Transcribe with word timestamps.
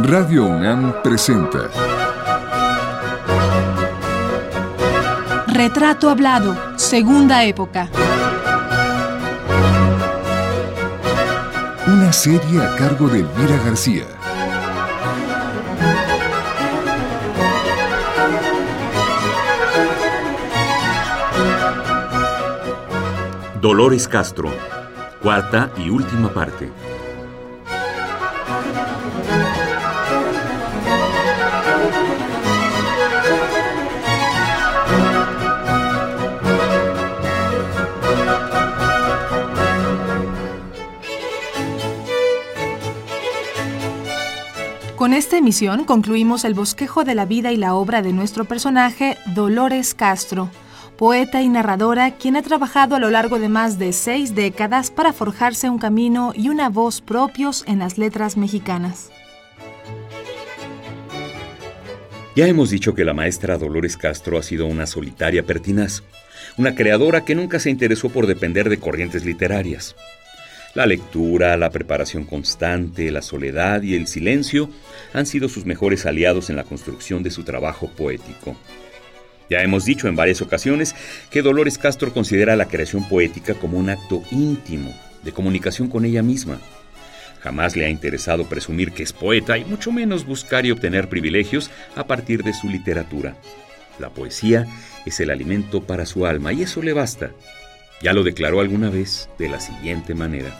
Radio 0.00 0.46
UNAM 0.46 1.02
presenta 1.02 1.68
Retrato 5.48 6.08
Hablado, 6.08 6.56
Segunda 6.76 7.42
Época. 7.42 7.88
Una 11.88 12.12
serie 12.12 12.62
a 12.62 12.76
cargo 12.76 13.08
de 13.08 13.20
Elvira 13.20 13.56
García. 13.64 14.04
Dolores 23.60 24.06
Castro, 24.06 24.52
cuarta 25.20 25.70
y 25.76 25.90
última 25.90 26.28
parte. 26.32 26.70
Esta 45.38 45.44
emisión 45.46 45.84
concluimos 45.84 46.44
el 46.44 46.54
bosquejo 46.54 47.04
de 47.04 47.14
la 47.14 47.24
vida 47.24 47.52
y 47.52 47.56
la 47.56 47.74
obra 47.74 48.02
de 48.02 48.12
nuestro 48.12 48.44
personaje, 48.44 49.16
Dolores 49.36 49.94
Castro, 49.94 50.50
poeta 50.96 51.42
y 51.42 51.48
narradora 51.48 52.16
quien 52.16 52.34
ha 52.34 52.42
trabajado 52.42 52.96
a 52.96 52.98
lo 52.98 53.08
largo 53.08 53.38
de 53.38 53.48
más 53.48 53.78
de 53.78 53.92
seis 53.92 54.34
décadas 54.34 54.90
para 54.90 55.12
forjarse 55.12 55.70
un 55.70 55.78
camino 55.78 56.32
y 56.34 56.48
una 56.48 56.70
voz 56.70 57.00
propios 57.00 57.62
en 57.68 57.78
las 57.78 57.98
letras 57.98 58.36
mexicanas. 58.36 59.12
Ya 62.34 62.48
hemos 62.48 62.70
dicho 62.70 62.96
que 62.96 63.04
la 63.04 63.14
maestra 63.14 63.58
Dolores 63.58 63.96
Castro 63.96 64.38
ha 64.38 64.42
sido 64.42 64.66
una 64.66 64.88
solitaria 64.88 65.44
pertinaz, 65.44 66.02
una 66.56 66.74
creadora 66.74 67.24
que 67.24 67.36
nunca 67.36 67.60
se 67.60 67.70
interesó 67.70 68.08
por 68.08 68.26
depender 68.26 68.68
de 68.68 68.80
corrientes 68.80 69.24
literarias. 69.24 69.94
La 70.78 70.86
lectura, 70.86 71.56
la 71.56 71.70
preparación 71.70 72.22
constante, 72.22 73.10
la 73.10 73.20
soledad 73.20 73.82
y 73.82 73.96
el 73.96 74.06
silencio 74.06 74.70
han 75.12 75.26
sido 75.26 75.48
sus 75.48 75.66
mejores 75.66 76.06
aliados 76.06 76.50
en 76.50 76.56
la 76.56 76.62
construcción 76.62 77.24
de 77.24 77.32
su 77.32 77.42
trabajo 77.42 77.88
poético. 77.88 78.56
Ya 79.50 79.60
hemos 79.64 79.84
dicho 79.84 80.06
en 80.06 80.14
varias 80.14 80.40
ocasiones 80.40 80.94
que 81.32 81.42
Dolores 81.42 81.78
Castro 81.78 82.14
considera 82.14 82.54
la 82.54 82.68
creación 82.68 83.08
poética 83.08 83.54
como 83.54 83.76
un 83.76 83.90
acto 83.90 84.22
íntimo 84.30 84.94
de 85.24 85.32
comunicación 85.32 85.88
con 85.88 86.04
ella 86.04 86.22
misma. 86.22 86.60
Jamás 87.40 87.74
le 87.74 87.84
ha 87.84 87.90
interesado 87.90 88.48
presumir 88.48 88.92
que 88.92 89.02
es 89.02 89.12
poeta 89.12 89.58
y 89.58 89.64
mucho 89.64 89.90
menos 89.90 90.24
buscar 90.24 90.64
y 90.64 90.70
obtener 90.70 91.08
privilegios 91.08 91.72
a 91.96 92.06
partir 92.06 92.44
de 92.44 92.54
su 92.54 92.68
literatura. 92.68 93.34
La 93.98 94.10
poesía 94.10 94.64
es 95.04 95.18
el 95.18 95.30
alimento 95.30 95.82
para 95.82 96.06
su 96.06 96.24
alma 96.24 96.52
y 96.52 96.62
eso 96.62 96.80
le 96.82 96.92
basta. 96.92 97.32
Ya 98.02 98.12
lo 98.12 98.22
declaró 98.22 98.60
alguna 98.60 98.90
vez 98.90 99.28
de 99.38 99.48
la 99.48 99.60
siguiente 99.60 100.14
manera. 100.14 100.54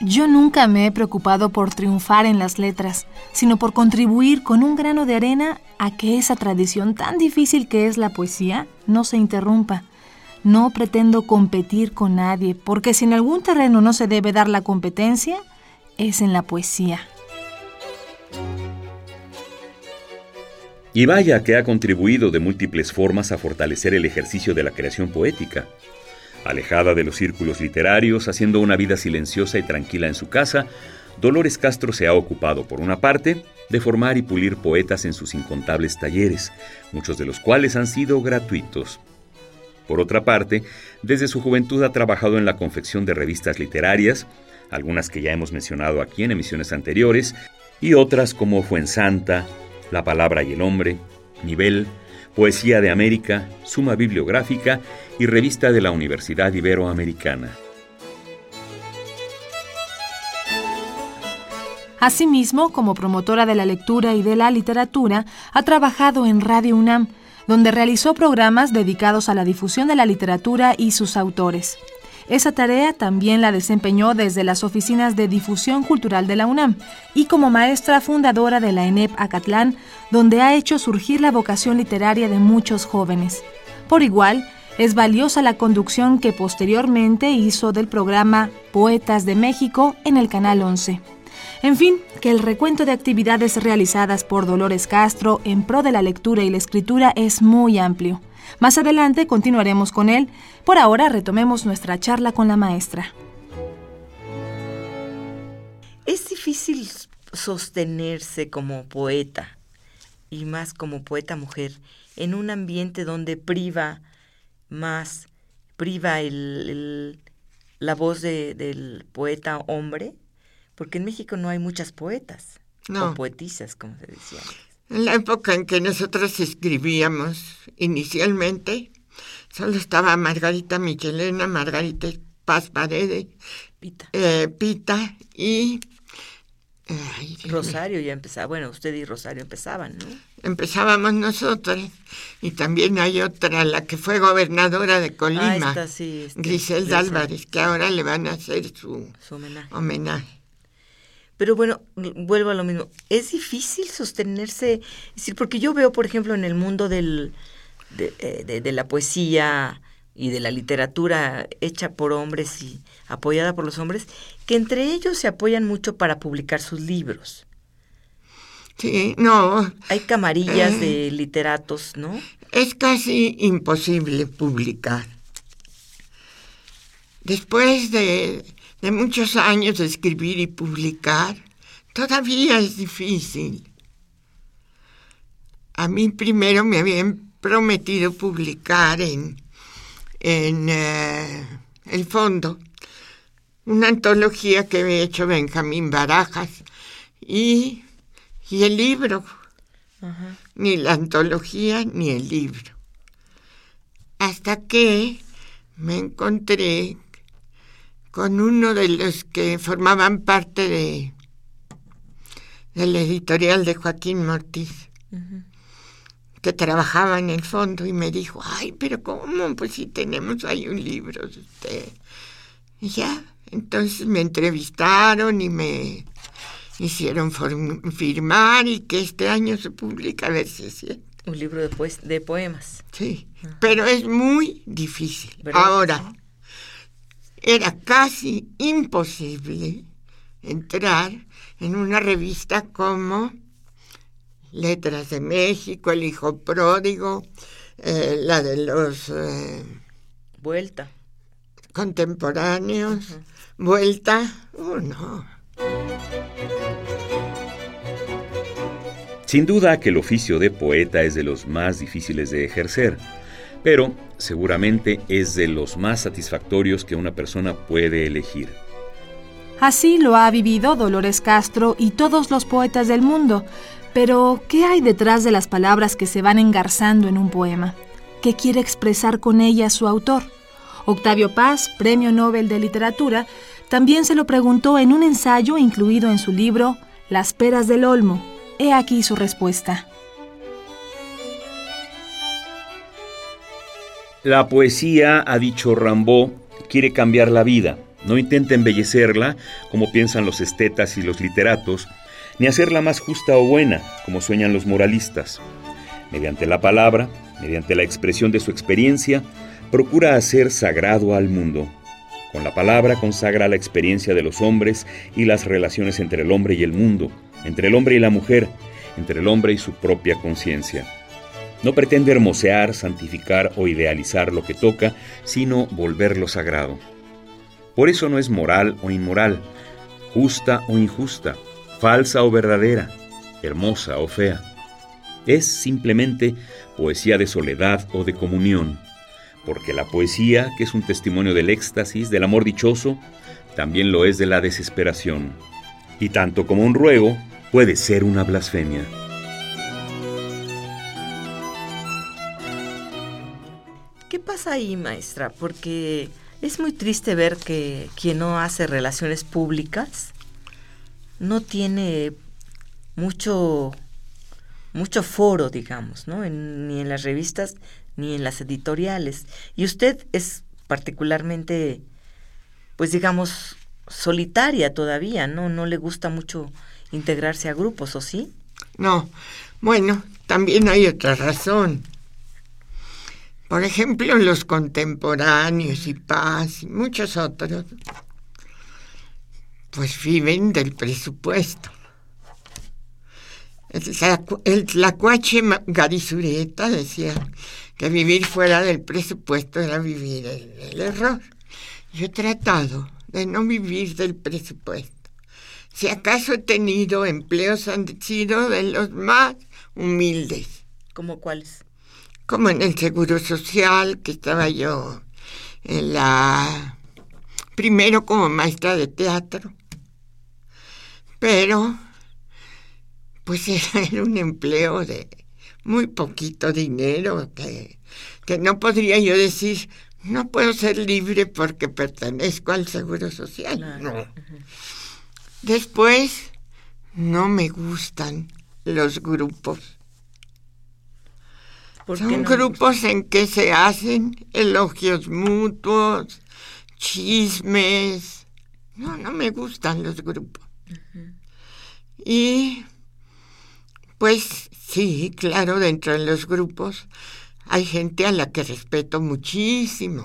Yo 0.00 0.28
nunca 0.28 0.68
me 0.68 0.86
he 0.86 0.92
preocupado 0.92 1.48
por 1.48 1.74
triunfar 1.74 2.26
en 2.26 2.38
las 2.38 2.58
letras, 2.58 3.06
sino 3.32 3.56
por 3.56 3.72
contribuir 3.72 4.42
con 4.42 4.62
un 4.62 4.76
grano 4.76 5.06
de 5.06 5.14
arena 5.14 5.60
a 5.78 5.96
que 5.96 6.18
esa 6.18 6.36
tradición 6.36 6.94
tan 6.94 7.16
difícil 7.16 7.66
que 7.66 7.86
es 7.86 7.96
la 7.96 8.10
poesía 8.10 8.66
no 8.86 9.04
se 9.04 9.16
interrumpa. 9.16 9.84
No 10.44 10.70
pretendo 10.70 11.22
competir 11.22 11.92
con 11.92 12.16
nadie, 12.16 12.54
porque 12.54 12.94
si 12.94 13.06
en 13.06 13.14
algún 13.14 13.42
terreno 13.42 13.80
no 13.80 13.92
se 13.92 14.06
debe 14.06 14.32
dar 14.32 14.48
la 14.48 14.60
competencia, 14.60 15.38
es 15.96 16.20
en 16.20 16.32
la 16.32 16.42
poesía. 16.42 17.00
Y 20.96 21.04
vaya 21.04 21.44
que 21.44 21.56
ha 21.56 21.62
contribuido 21.62 22.30
de 22.30 22.38
múltiples 22.38 22.90
formas 22.90 23.30
a 23.30 23.36
fortalecer 23.36 23.92
el 23.92 24.06
ejercicio 24.06 24.54
de 24.54 24.62
la 24.62 24.70
creación 24.70 25.10
poética. 25.10 25.66
Alejada 26.42 26.94
de 26.94 27.04
los 27.04 27.16
círculos 27.16 27.60
literarios, 27.60 28.28
haciendo 28.28 28.60
una 28.60 28.76
vida 28.76 28.96
silenciosa 28.96 29.58
y 29.58 29.62
tranquila 29.62 30.06
en 30.06 30.14
su 30.14 30.30
casa, 30.30 30.64
Dolores 31.20 31.58
Castro 31.58 31.92
se 31.92 32.06
ha 32.06 32.14
ocupado, 32.14 32.66
por 32.66 32.80
una 32.80 32.98
parte, 32.98 33.42
de 33.68 33.78
formar 33.78 34.16
y 34.16 34.22
pulir 34.22 34.56
poetas 34.56 35.04
en 35.04 35.12
sus 35.12 35.34
incontables 35.34 35.98
talleres, 35.98 36.50
muchos 36.92 37.18
de 37.18 37.26
los 37.26 37.40
cuales 37.40 37.76
han 37.76 37.86
sido 37.86 38.22
gratuitos. 38.22 38.98
Por 39.86 40.00
otra 40.00 40.24
parte, 40.24 40.62
desde 41.02 41.28
su 41.28 41.42
juventud 41.42 41.84
ha 41.84 41.92
trabajado 41.92 42.38
en 42.38 42.46
la 42.46 42.56
confección 42.56 43.04
de 43.04 43.12
revistas 43.12 43.58
literarias, 43.58 44.26
algunas 44.70 45.10
que 45.10 45.20
ya 45.20 45.32
hemos 45.32 45.52
mencionado 45.52 46.00
aquí 46.00 46.24
en 46.24 46.30
emisiones 46.30 46.72
anteriores, 46.72 47.34
y 47.82 47.92
otras 47.92 48.32
como 48.32 48.62
Fuensanta, 48.62 49.44
La 49.90 50.04
Palabra 50.04 50.42
y 50.42 50.52
el 50.52 50.62
Hombre, 50.62 50.98
Nivel, 51.44 51.86
Poesía 52.34 52.80
de 52.80 52.90
América, 52.90 53.48
Suma 53.64 53.94
Bibliográfica 53.94 54.80
y 55.18 55.26
Revista 55.26 55.72
de 55.72 55.80
la 55.80 55.90
Universidad 55.90 56.52
Iberoamericana. 56.52 57.56
Asimismo, 61.98 62.72
como 62.72 62.94
promotora 62.94 63.46
de 63.46 63.54
la 63.54 63.64
lectura 63.64 64.14
y 64.14 64.22
de 64.22 64.36
la 64.36 64.50
literatura, 64.50 65.24
ha 65.52 65.62
trabajado 65.62 66.26
en 66.26 66.40
Radio 66.40 66.76
UNAM, 66.76 67.08
donde 67.46 67.70
realizó 67.70 68.12
programas 68.12 68.72
dedicados 68.72 69.28
a 69.28 69.34
la 69.34 69.44
difusión 69.44 69.88
de 69.88 69.96
la 69.96 70.04
literatura 70.04 70.74
y 70.76 70.90
sus 70.90 71.16
autores. 71.16 71.78
Esa 72.28 72.50
tarea 72.52 72.92
también 72.92 73.40
la 73.40 73.52
desempeñó 73.52 74.14
desde 74.14 74.42
las 74.42 74.64
oficinas 74.64 75.14
de 75.14 75.28
difusión 75.28 75.84
cultural 75.84 76.26
de 76.26 76.36
la 76.36 76.46
UNAM 76.46 76.74
y 77.14 77.26
como 77.26 77.50
maestra 77.50 78.00
fundadora 78.00 78.58
de 78.58 78.72
la 78.72 78.86
ENEP 78.86 79.12
Acatlán, 79.16 79.76
donde 80.10 80.42
ha 80.42 80.54
hecho 80.54 80.78
surgir 80.78 81.20
la 81.20 81.30
vocación 81.30 81.76
literaria 81.76 82.28
de 82.28 82.38
muchos 82.38 82.84
jóvenes. 82.84 83.42
Por 83.88 84.02
igual, 84.02 84.48
es 84.78 84.94
valiosa 84.94 85.40
la 85.40 85.54
conducción 85.54 86.18
que 86.18 86.32
posteriormente 86.32 87.30
hizo 87.30 87.72
del 87.72 87.86
programa 87.86 88.50
Poetas 88.72 89.24
de 89.24 89.36
México 89.36 89.94
en 90.04 90.16
el 90.16 90.28
Canal 90.28 90.62
11. 90.62 91.00
En 91.62 91.76
fin, 91.76 91.96
que 92.20 92.30
el 92.30 92.40
recuento 92.40 92.84
de 92.84 92.92
actividades 92.92 93.62
realizadas 93.62 94.24
por 94.24 94.46
Dolores 94.46 94.86
Castro 94.86 95.40
en 95.44 95.62
pro 95.62 95.82
de 95.82 95.92
la 95.92 96.02
lectura 96.02 96.42
y 96.42 96.50
la 96.50 96.58
escritura 96.58 97.12
es 97.16 97.40
muy 97.40 97.78
amplio. 97.78 98.20
Más 98.60 98.78
adelante 98.78 99.26
continuaremos 99.26 99.92
con 99.92 100.08
él. 100.08 100.28
Por 100.64 100.78
ahora 100.78 101.08
retomemos 101.08 101.66
nuestra 101.66 101.98
charla 101.98 102.32
con 102.32 102.48
la 102.48 102.56
maestra. 102.56 103.12
Es 106.06 106.28
difícil 106.28 106.88
sostenerse 107.32 108.50
como 108.50 108.84
poeta 108.84 109.58
y 110.30 110.44
más 110.44 110.74
como 110.74 111.02
poeta 111.02 111.36
mujer 111.36 111.72
en 112.16 112.34
un 112.34 112.50
ambiente 112.50 113.04
donde 113.04 113.36
priva 113.36 114.00
más, 114.68 115.28
priva 115.76 116.20
el, 116.20 117.20
la 117.78 117.94
voz 117.94 118.22
del 118.22 119.06
poeta 119.12 119.58
hombre, 119.66 120.14
porque 120.74 120.98
en 120.98 121.04
México 121.04 121.36
no 121.36 121.48
hay 121.48 121.58
muchas 121.58 121.92
poetas 121.92 122.60
o 122.88 123.14
poetisas, 123.14 123.76
como 123.76 123.96
se 123.98 124.06
decía. 124.06 124.40
En 124.88 125.04
la 125.04 125.14
época 125.14 125.54
en 125.54 125.66
que 125.66 125.80
nosotros 125.80 126.38
escribíamos 126.40 127.56
inicialmente, 127.76 128.92
solo 129.52 129.76
estaba 129.76 130.16
Margarita 130.16 130.78
Michelena, 130.78 131.46
Margarita 131.46 132.08
Paz 132.44 132.70
Paredes, 132.70 133.26
Pita, 133.80 134.08
eh, 134.12 134.48
Pita 134.48 135.16
y... 135.34 135.80
Rosario 137.46 137.98
ya 137.98 138.12
empezaba, 138.12 138.46
bueno, 138.46 138.70
usted 138.70 138.94
y 138.94 139.04
Rosario 139.04 139.42
empezaban, 139.42 139.98
¿no? 139.98 140.06
Empezábamos 140.44 141.14
nosotros 141.14 141.80
y 142.40 142.52
también 142.52 143.00
hay 143.00 143.22
otra, 143.22 143.64
la 143.64 143.84
que 143.84 143.96
fue 143.96 144.20
gobernadora 144.20 145.00
de 145.00 145.16
Colima, 145.16 145.74
ah, 145.76 145.82
este, 145.82 146.30
Griselda 146.36 147.00
Álvarez, 147.00 147.46
que 147.46 147.58
ahora 147.58 147.90
le 147.90 148.04
van 148.04 148.28
a 148.28 148.34
hacer 148.34 148.72
su, 148.76 149.10
homenaje. 149.72 150.35
Pero 151.36 151.54
bueno, 151.54 151.82
vuelvo 151.94 152.50
a 152.50 152.54
lo 152.54 152.64
mismo. 152.64 152.88
Es 153.10 153.32
difícil 153.32 153.88
sostenerse, 153.88 154.74
es 155.10 155.14
decir, 155.16 155.34
porque 155.34 155.58
yo 155.58 155.74
veo, 155.74 155.92
por 155.92 156.06
ejemplo, 156.06 156.34
en 156.34 156.44
el 156.44 156.54
mundo 156.54 156.88
del, 156.88 157.32
eh, 157.98 158.60
de, 158.62 158.72
la 158.72 158.88
poesía 158.88 159.80
y 160.14 160.30
de 160.30 160.40
la 160.40 160.50
literatura 160.50 161.46
hecha 161.60 161.92
por 161.92 162.12
hombres 162.12 162.62
y 162.62 162.80
apoyada 163.06 163.54
por 163.54 163.64
los 163.64 163.78
hombres, 163.78 164.06
que 164.46 164.56
entre 164.56 164.92
ellos 164.92 165.18
se 165.18 165.28
apoyan 165.28 165.64
mucho 165.64 165.96
para 165.96 166.18
publicar 166.18 166.60
sus 166.60 166.80
libros. 166.80 167.46
Sí, 168.78 169.14
no. 169.18 169.72
Hay 169.88 170.00
camarillas 170.00 170.74
eh, 170.74 170.78
de 170.78 171.10
literatos, 171.10 171.92
¿no? 171.96 172.20
Es 172.52 172.74
casi 172.74 173.36
imposible 173.38 174.26
publicar. 174.26 175.06
Después 177.22 177.90
de 177.90 178.44
de 178.86 178.92
muchos 178.92 179.34
años 179.34 179.78
de 179.78 179.86
escribir 179.86 180.38
y 180.38 180.46
publicar, 180.46 181.34
todavía 181.92 182.60
es 182.60 182.76
difícil. 182.76 183.68
A 185.74 185.88
mí 185.88 186.10
primero 186.10 186.62
me 186.62 186.78
habían 186.78 187.32
prometido 187.40 188.12
publicar 188.12 189.00
en, 189.00 189.42
en 190.20 190.68
eh, 190.68 191.44
el 191.86 192.06
fondo, 192.06 192.60
una 193.64 193.88
antología 193.88 194.68
que 194.68 194.82
había 194.82 195.02
hecho 195.02 195.26
Benjamín 195.26 195.90
Barajas 195.90 196.62
y, 197.20 197.82
y 198.48 198.62
el 198.62 198.76
libro. 198.76 199.24
Ni 200.54 200.76
la 200.76 200.92
antología 200.92 201.84
ni 201.84 202.10
el 202.10 202.28
libro. 202.28 202.70
Hasta 204.20 204.64
que 204.68 205.18
me 205.74 205.98
encontré 205.98 206.96
con 208.16 208.40
uno 208.40 208.72
de 208.72 208.88
los 208.88 209.24
que 209.24 209.58
formaban 209.58 210.22
parte 210.22 210.70
de 210.70 211.12
del 212.72 212.96
editorial 212.96 213.66
de 213.66 213.74
Joaquín 213.74 214.24
Mortiz, 214.24 214.88
que 216.40 216.54
trabajaba 216.54 217.18
en 217.18 217.28
el 217.28 217.42
fondo 217.42 217.84
y 217.84 217.92
me 217.92 218.10
dijo, 218.10 218.40
ay, 218.42 218.72
pero 218.72 219.02
¿cómo? 219.02 219.54
Pues 219.54 219.72
si 219.72 219.84
tenemos 219.84 220.46
ahí 220.46 220.66
un 220.66 220.82
libro 220.82 221.28
de 221.28 221.40
usted. 221.40 221.84
Y 222.80 222.88
ya, 222.88 223.22
entonces 223.50 224.06
me 224.06 224.22
entrevistaron 224.22 225.42
y 225.42 225.50
me 225.50 226.06
hicieron 226.78 227.30
firmar 227.92 228.66
y 228.66 228.80
que 228.80 229.00
este 229.00 229.28
año 229.28 229.58
se 229.58 229.70
publica, 229.70 230.28
a 230.28 230.30
ver 230.30 230.48
si 230.48 230.64
es 230.64 230.74
cierto. 230.78 231.04
Un 231.26 231.38
libro 231.38 231.60
de, 231.60 231.92
de 232.02 232.20
poemas. 232.22 232.82
Sí, 232.92 233.28
pero 233.60 233.84
es 233.84 234.06
muy 234.06 234.62
difícil. 234.64 235.36
Ahora, 235.52 236.14
era 237.46 237.78
casi 237.78 238.48
imposible 238.58 239.84
entrar 240.42 241.12
en 241.60 241.76
una 241.76 242.00
revista 242.00 242.62
como 242.62 243.32
Letras 244.50 245.10
de 245.10 245.20
México, 245.20 245.92
El 245.92 246.02
Hijo 246.02 246.38
Pródigo, 246.38 247.22
eh, 247.78 248.16
la 248.20 248.42
de 248.42 248.56
los... 248.66 249.08
Eh, 249.10 249.64
Vuelta. 250.42 250.90
Contemporáneos. 251.72 253.18
Vuelta. 253.58 254.32
Oh, 254.54 254.76
no. 254.76 255.24
Sin 259.26 259.46
duda 259.46 259.78
que 259.78 259.90
el 259.90 259.96
oficio 259.96 260.38
de 260.38 260.50
poeta 260.50 261.02
es 261.02 261.14
de 261.14 261.22
los 261.22 261.46
más 261.46 261.78
difíciles 261.78 262.30
de 262.30 262.44
ejercer, 262.44 262.96
pero 263.66 263.90
seguramente 264.16 265.00
es 265.08 265.34
de 265.34 265.48
los 265.48 265.76
más 265.76 266.02
satisfactorios 266.02 266.84
que 266.84 266.94
una 266.94 267.10
persona 267.16 267.52
puede 267.52 268.06
elegir. 268.06 268.48
Así 269.58 269.98
lo 269.98 270.14
ha 270.14 270.30
vivido 270.30 270.76
Dolores 270.76 271.20
Castro 271.20 271.74
y 271.76 271.90
todos 271.90 272.30
los 272.30 272.44
poetas 272.44 272.86
del 272.86 273.02
mundo, 273.02 273.44
pero 273.92 274.40
¿qué 274.46 274.64
hay 274.64 274.80
detrás 274.80 275.24
de 275.24 275.32
las 275.32 275.48
palabras 275.48 275.96
que 275.96 276.06
se 276.06 276.22
van 276.22 276.38
engarzando 276.38 277.08
en 277.08 277.18
un 277.18 277.28
poema? 277.28 277.74
¿Qué 278.22 278.34
quiere 278.34 278.60
expresar 278.60 279.18
con 279.18 279.40
ellas 279.40 279.72
su 279.72 279.88
autor? 279.88 280.22
Octavio 280.84 281.34
Paz, 281.34 281.68
Premio 281.76 282.12
Nobel 282.12 282.46
de 282.46 282.60
Literatura, 282.60 283.26
también 283.68 284.04
se 284.04 284.14
lo 284.14 284.28
preguntó 284.28 284.78
en 284.78 284.92
un 284.92 285.02
ensayo 285.02 285.58
incluido 285.58 286.12
en 286.12 286.18
su 286.18 286.30
libro 286.30 286.76
Las 287.08 287.32
peras 287.32 287.66
del 287.66 287.84
Olmo, 287.84 288.24
He 288.60 288.72
aquí 288.72 289.02
su 289.02 289.16
respuesta. 289.16 289.88
La 294.26 294.48
poesía, 294.48 295.22
ha 295.24 295.38
dicho 295.38 295.76
Rambaud, 295.76 296.30
quiere 296.68 296.92
cambiar 296.92 297.30
la 297.30 297.44
vida. 297.44 297.78
No 298.06 298.18
intenta 298.18 298.56
embellecerla, 298.56 299.36
como 299.70 299.92
piensan 299.92 300.26
los 300.26 300.40
estetas 300.40 300.98
y 300.98 301.02
los 301.02 301.20
literatos, 301.20 301.86
ni 302.40 302.48
hacerla 302.48 302.80
más 302.80 302.98
justa 302.98 303.36
o 303.36 303.46
buena, 303.46 303.82
como 304.04 304.20
sueñan 304.20 304.52
los 304.52 304.66
moralistas. 304.66 305.40
Mediante 306.10 306.44
la 306.44 306.60
palabra, 306.60 307.08
mediante 307.40 307.76
la 307.76 307.84
expresión 307.84 308.32
de 308.32 308.40
su 308.40 308.50
experiencia, 308.50 309.22
procura 309.70 310.16
hacer 310.16 310.50
sagrado 310.50 311.14
al 311.14 311.28
mundo. 311.28 311.68
Con 312.32 312.42
la 312.42 312.52
palabra 312.52 312.96
consagra 312.96 313.46
la 313.46 313.54
experiencia 313.54 314.12
de 314.12 314.24
los 314.24 314.40
hombres 314.40 314.88
y 315.14 315.26
las 315.26 315.44
relaciones 315.44 316.00
entre 316.00 316.22
el 316.22 316.32
hombre 316.32 316.56
y 316.56 316.64
el 316.64 316.72
mundo, 316.72 317.12
entre 317.44 317.68
el 317.68 317.76
hombre 317.76 317.94
y 317.94 318.00
la 318.00 318.10
mujer, 318.10 318.48
entre 318.96 319.20
el 319.20 319.28
hombre 319.28 319.52
y 319.52 319.58
su 319.58 319.70
propia 319.70 320.16
conciencia. 320.16 320.84
No 321.62 321.74
pretende 321.74 322.12
hermosear, 322.12 322.74
santificar 322.74 323.52
o 323.56 323.66
idealizar 323.66 324.32
lo 324.32 324.44
que 324.44 324.54
toca, 324.54 324.94
sino 325.24 325.66
volverlo 325.66 326.28
sagrado. 326.28 326.78
Por 327.74 327.88
eso 327.88 328.08
no 328.08 328.18
es 328.18 328.30
moral 328.30 328.76
o 328.82 328.90
inmoral, 328.90 329.40
justa 330.12 330.62
o 330.68 330.78
injusta, 330.78 331.36
falsa 331.80 332.22
o 332.22 332.30
verdadera, 332.30 332.88
hermosa 333.42 333.98
o 333.98 334.08
fea. 334.08 334.40
Es 335.26 335.46
simplemente 335.46 336.34
poesía 336.76 337.18
de 337.18 337.26
soledad 337.26 337.88
o 337.92 338.04
de 338.04 338.14
comunión, 338.14 338.78
porque 339.44 339.72
la 339.72 339.84
poesía, 339.84 340.50
que 340.56 340.64
es 340.64 340.74
un 340.74 340.82
testimonio 340.82 341.34
del 341.34 341.50
éxtasis, 341.50 342.10
del 342.10 342.24
amor 342.24 342.44
dichoso, 342.44 342.98
también 343.54 343.92
lo 343.92 344.04
es 344.04 344.18
de 344.18 344.26
la 344.26 344.40
desesperación. 344.40 345.32
Y 346.00 346.10
tanto 346.10 346.46
como 346.46 346.64
un 346.64 346.74
ruego, 346.74 347.16
puede 347.50 347.76
ser 347.76 348.04
una 348.04 348.22
blasfemia. 348.22 348.82
Ahí, 354.46 354.76
maestra? 354.76 355.30
Porque 355.30 356.10
es 356.42 356.60
muy 356.60 356.72
triste 356.72 357.14
ver 357.14 357.36
que 357.36 357.88
quien 358.00 358.18
no 358.18 358.38
hace 358.38 358.66
relaciones 358.66 359.24
públicas 359.24 360.12
no 361.18 361.40
tiene 361.40 362.12
mucho 362.96 363.72
mucho 364.74 365.02
foro, 365.02 365.48
digamos, 365.48 366.06
¿no? 366.06 366.20
ni 366.28 366.80
en 366.80 366.88
las 366.90 367.02
revistas 367.02 367.54
ni 367.96 368.14
en 368.14 368.22
las 368.22 368.40
editoriales. 368.42 369.24
Y 369.56 369.64
usted 369.64 370.06
es 370.12 370.42
particularmente, 370.66 371.80
pues 372.76 372.92
digamos, 372.92 373.56
solitaria 373.88 374.74
todavía, 374.74 375.26
¿no? 375.26 375.48
No 375.48 375.66
le 375.66 375.76
gusta 375.76 376.08
mucho 376.08 376.52
integrarse 376.92 377.48
a 377.48 377.54
grupos, 377.54 377.96
¿o 377.96 378.00
sí? 378.00 378.32
No, 378.76 379.08
bueno, 379.60 380.02
también 380.26 380.68
hay 380.68 380.86
otra 380.86 381.14
razón. 381.14 381.82
Por 383.48 383.62
ejemplo, 383.62 384.16
los 384.16 384.44
contemporáneos 384.44 385.86
y 385.86 385.94
Paz 385.94 386.64
y 386.64 386.66
muchos 386.66 387.16
otros, 387.16 387.64
pues 389.70 390.02
viven 390.02 390.52
del 390.52 390.74
presupuesto. 390.74 391.70
El 394.44 394.64
tlacuache 394.64 395.42
Garizureta 395.66 396.68
decía 396.70 397.14
que 397.76 397.88
vivir 397.88 398.24
fuera 398.24 398.62
del 398.62 398.80
presupuesto 398.80 399.60
era 399.60 399.78
vivir 399.78 400.26
el 400.26 400.80
error. 400.80 401.20
Yo 401.92 402.06
he 402.06 402.08
tratado 402.08 402.90
de 403.08 403.26
no 403.26 403.44
vivir 403.44 403.96
del 403.96 404.14
presupuesto. 404.14 405.10
Si 405.72 405.88
acaso 405.88 406.32
he 406.32 406.38
tenido 406.38 407.04
empleos, 407.04 407.68
han 407.68 408.00
sido 408.00 408.48
de 408.48 408.62
los 408.62 408.90
más 408.90 409.36
humildes. 409.74 410.64
¿Como 410.94 411.20
cuáles? 411.20 411.65
Como 412.26 412.50
en 412.50 412.62
el 412.62 412.76
Seguro 412.76 413.18
Social, 413.18 414.02
que 414.02 414.12
estaba 414.12 414.48
yo 414.48 415.00
en 415.64 415.92
la... 415.92 416.78
Primero 417.54 418.04
como 418.04 418.28
maestra 418.28 418.76
de 418.76 418.86
teatro, 418.86 419.52
pero 421.18 421.78
pues 423.24 423.48
era 423.74 424.02
un 424.02 424.16
empleo 424.18 424.84
de 424.84 425.08
muy 425.64 425.86
poquito 425.88 426.52
dinero, 426.52 427.32
que, 427.34 427.78
que 428.24 428.38
no 428.38 428.60
podría 428.60 428.98
yo 428.98 429.16
decir, 429.16 429.68
no 430.04 430.28
puedo 430.28 430.52
ser 430.52 430.78
libre 430.78 431.26
porque 431.26 431.68
pertenezco 431.68 432.52
al 432.52 432.68
Seguro 432.68 433.10
Social. 433.10 433.82
No. 433.82 434.06
Después, 435.42 436.30
no 436.94 437.28
me 437.28 437.48
gustan 437.48 438.28
los 438.64 439.02
grupos. 439.02 439.78
Son 441.86 442.24
grupos 442.24 442.82
en 442.82 443.04
que 443.04 443.28
se 443.28 443.52
hacen 443.52 444.26
elogios 444.32 445.08
mutuos, 445.08 446.20
chismes. 446.76 448.26
No, 448.74 448.96
no 448.96 449.12
me 449.12 449.30
gustan 449.30 449.84
los 449.84 450.02
grupos. 450.02 450.44
Y 452.04 452.64
pues 453.98 454.50
sí, 454.50 455.12
claro, 455.16 455.58
dentro 455.60 455.92
de 455.92 456.04
los 456.04 456.26
grupos 456.26 456.88
hay 457.46 457.64
gente 457.64 458.04
a 458.04 458.12
la 458.12 458.30
que 458.30 458.42
respeto 458.42 459.00
muchísimo, 459.00 460.04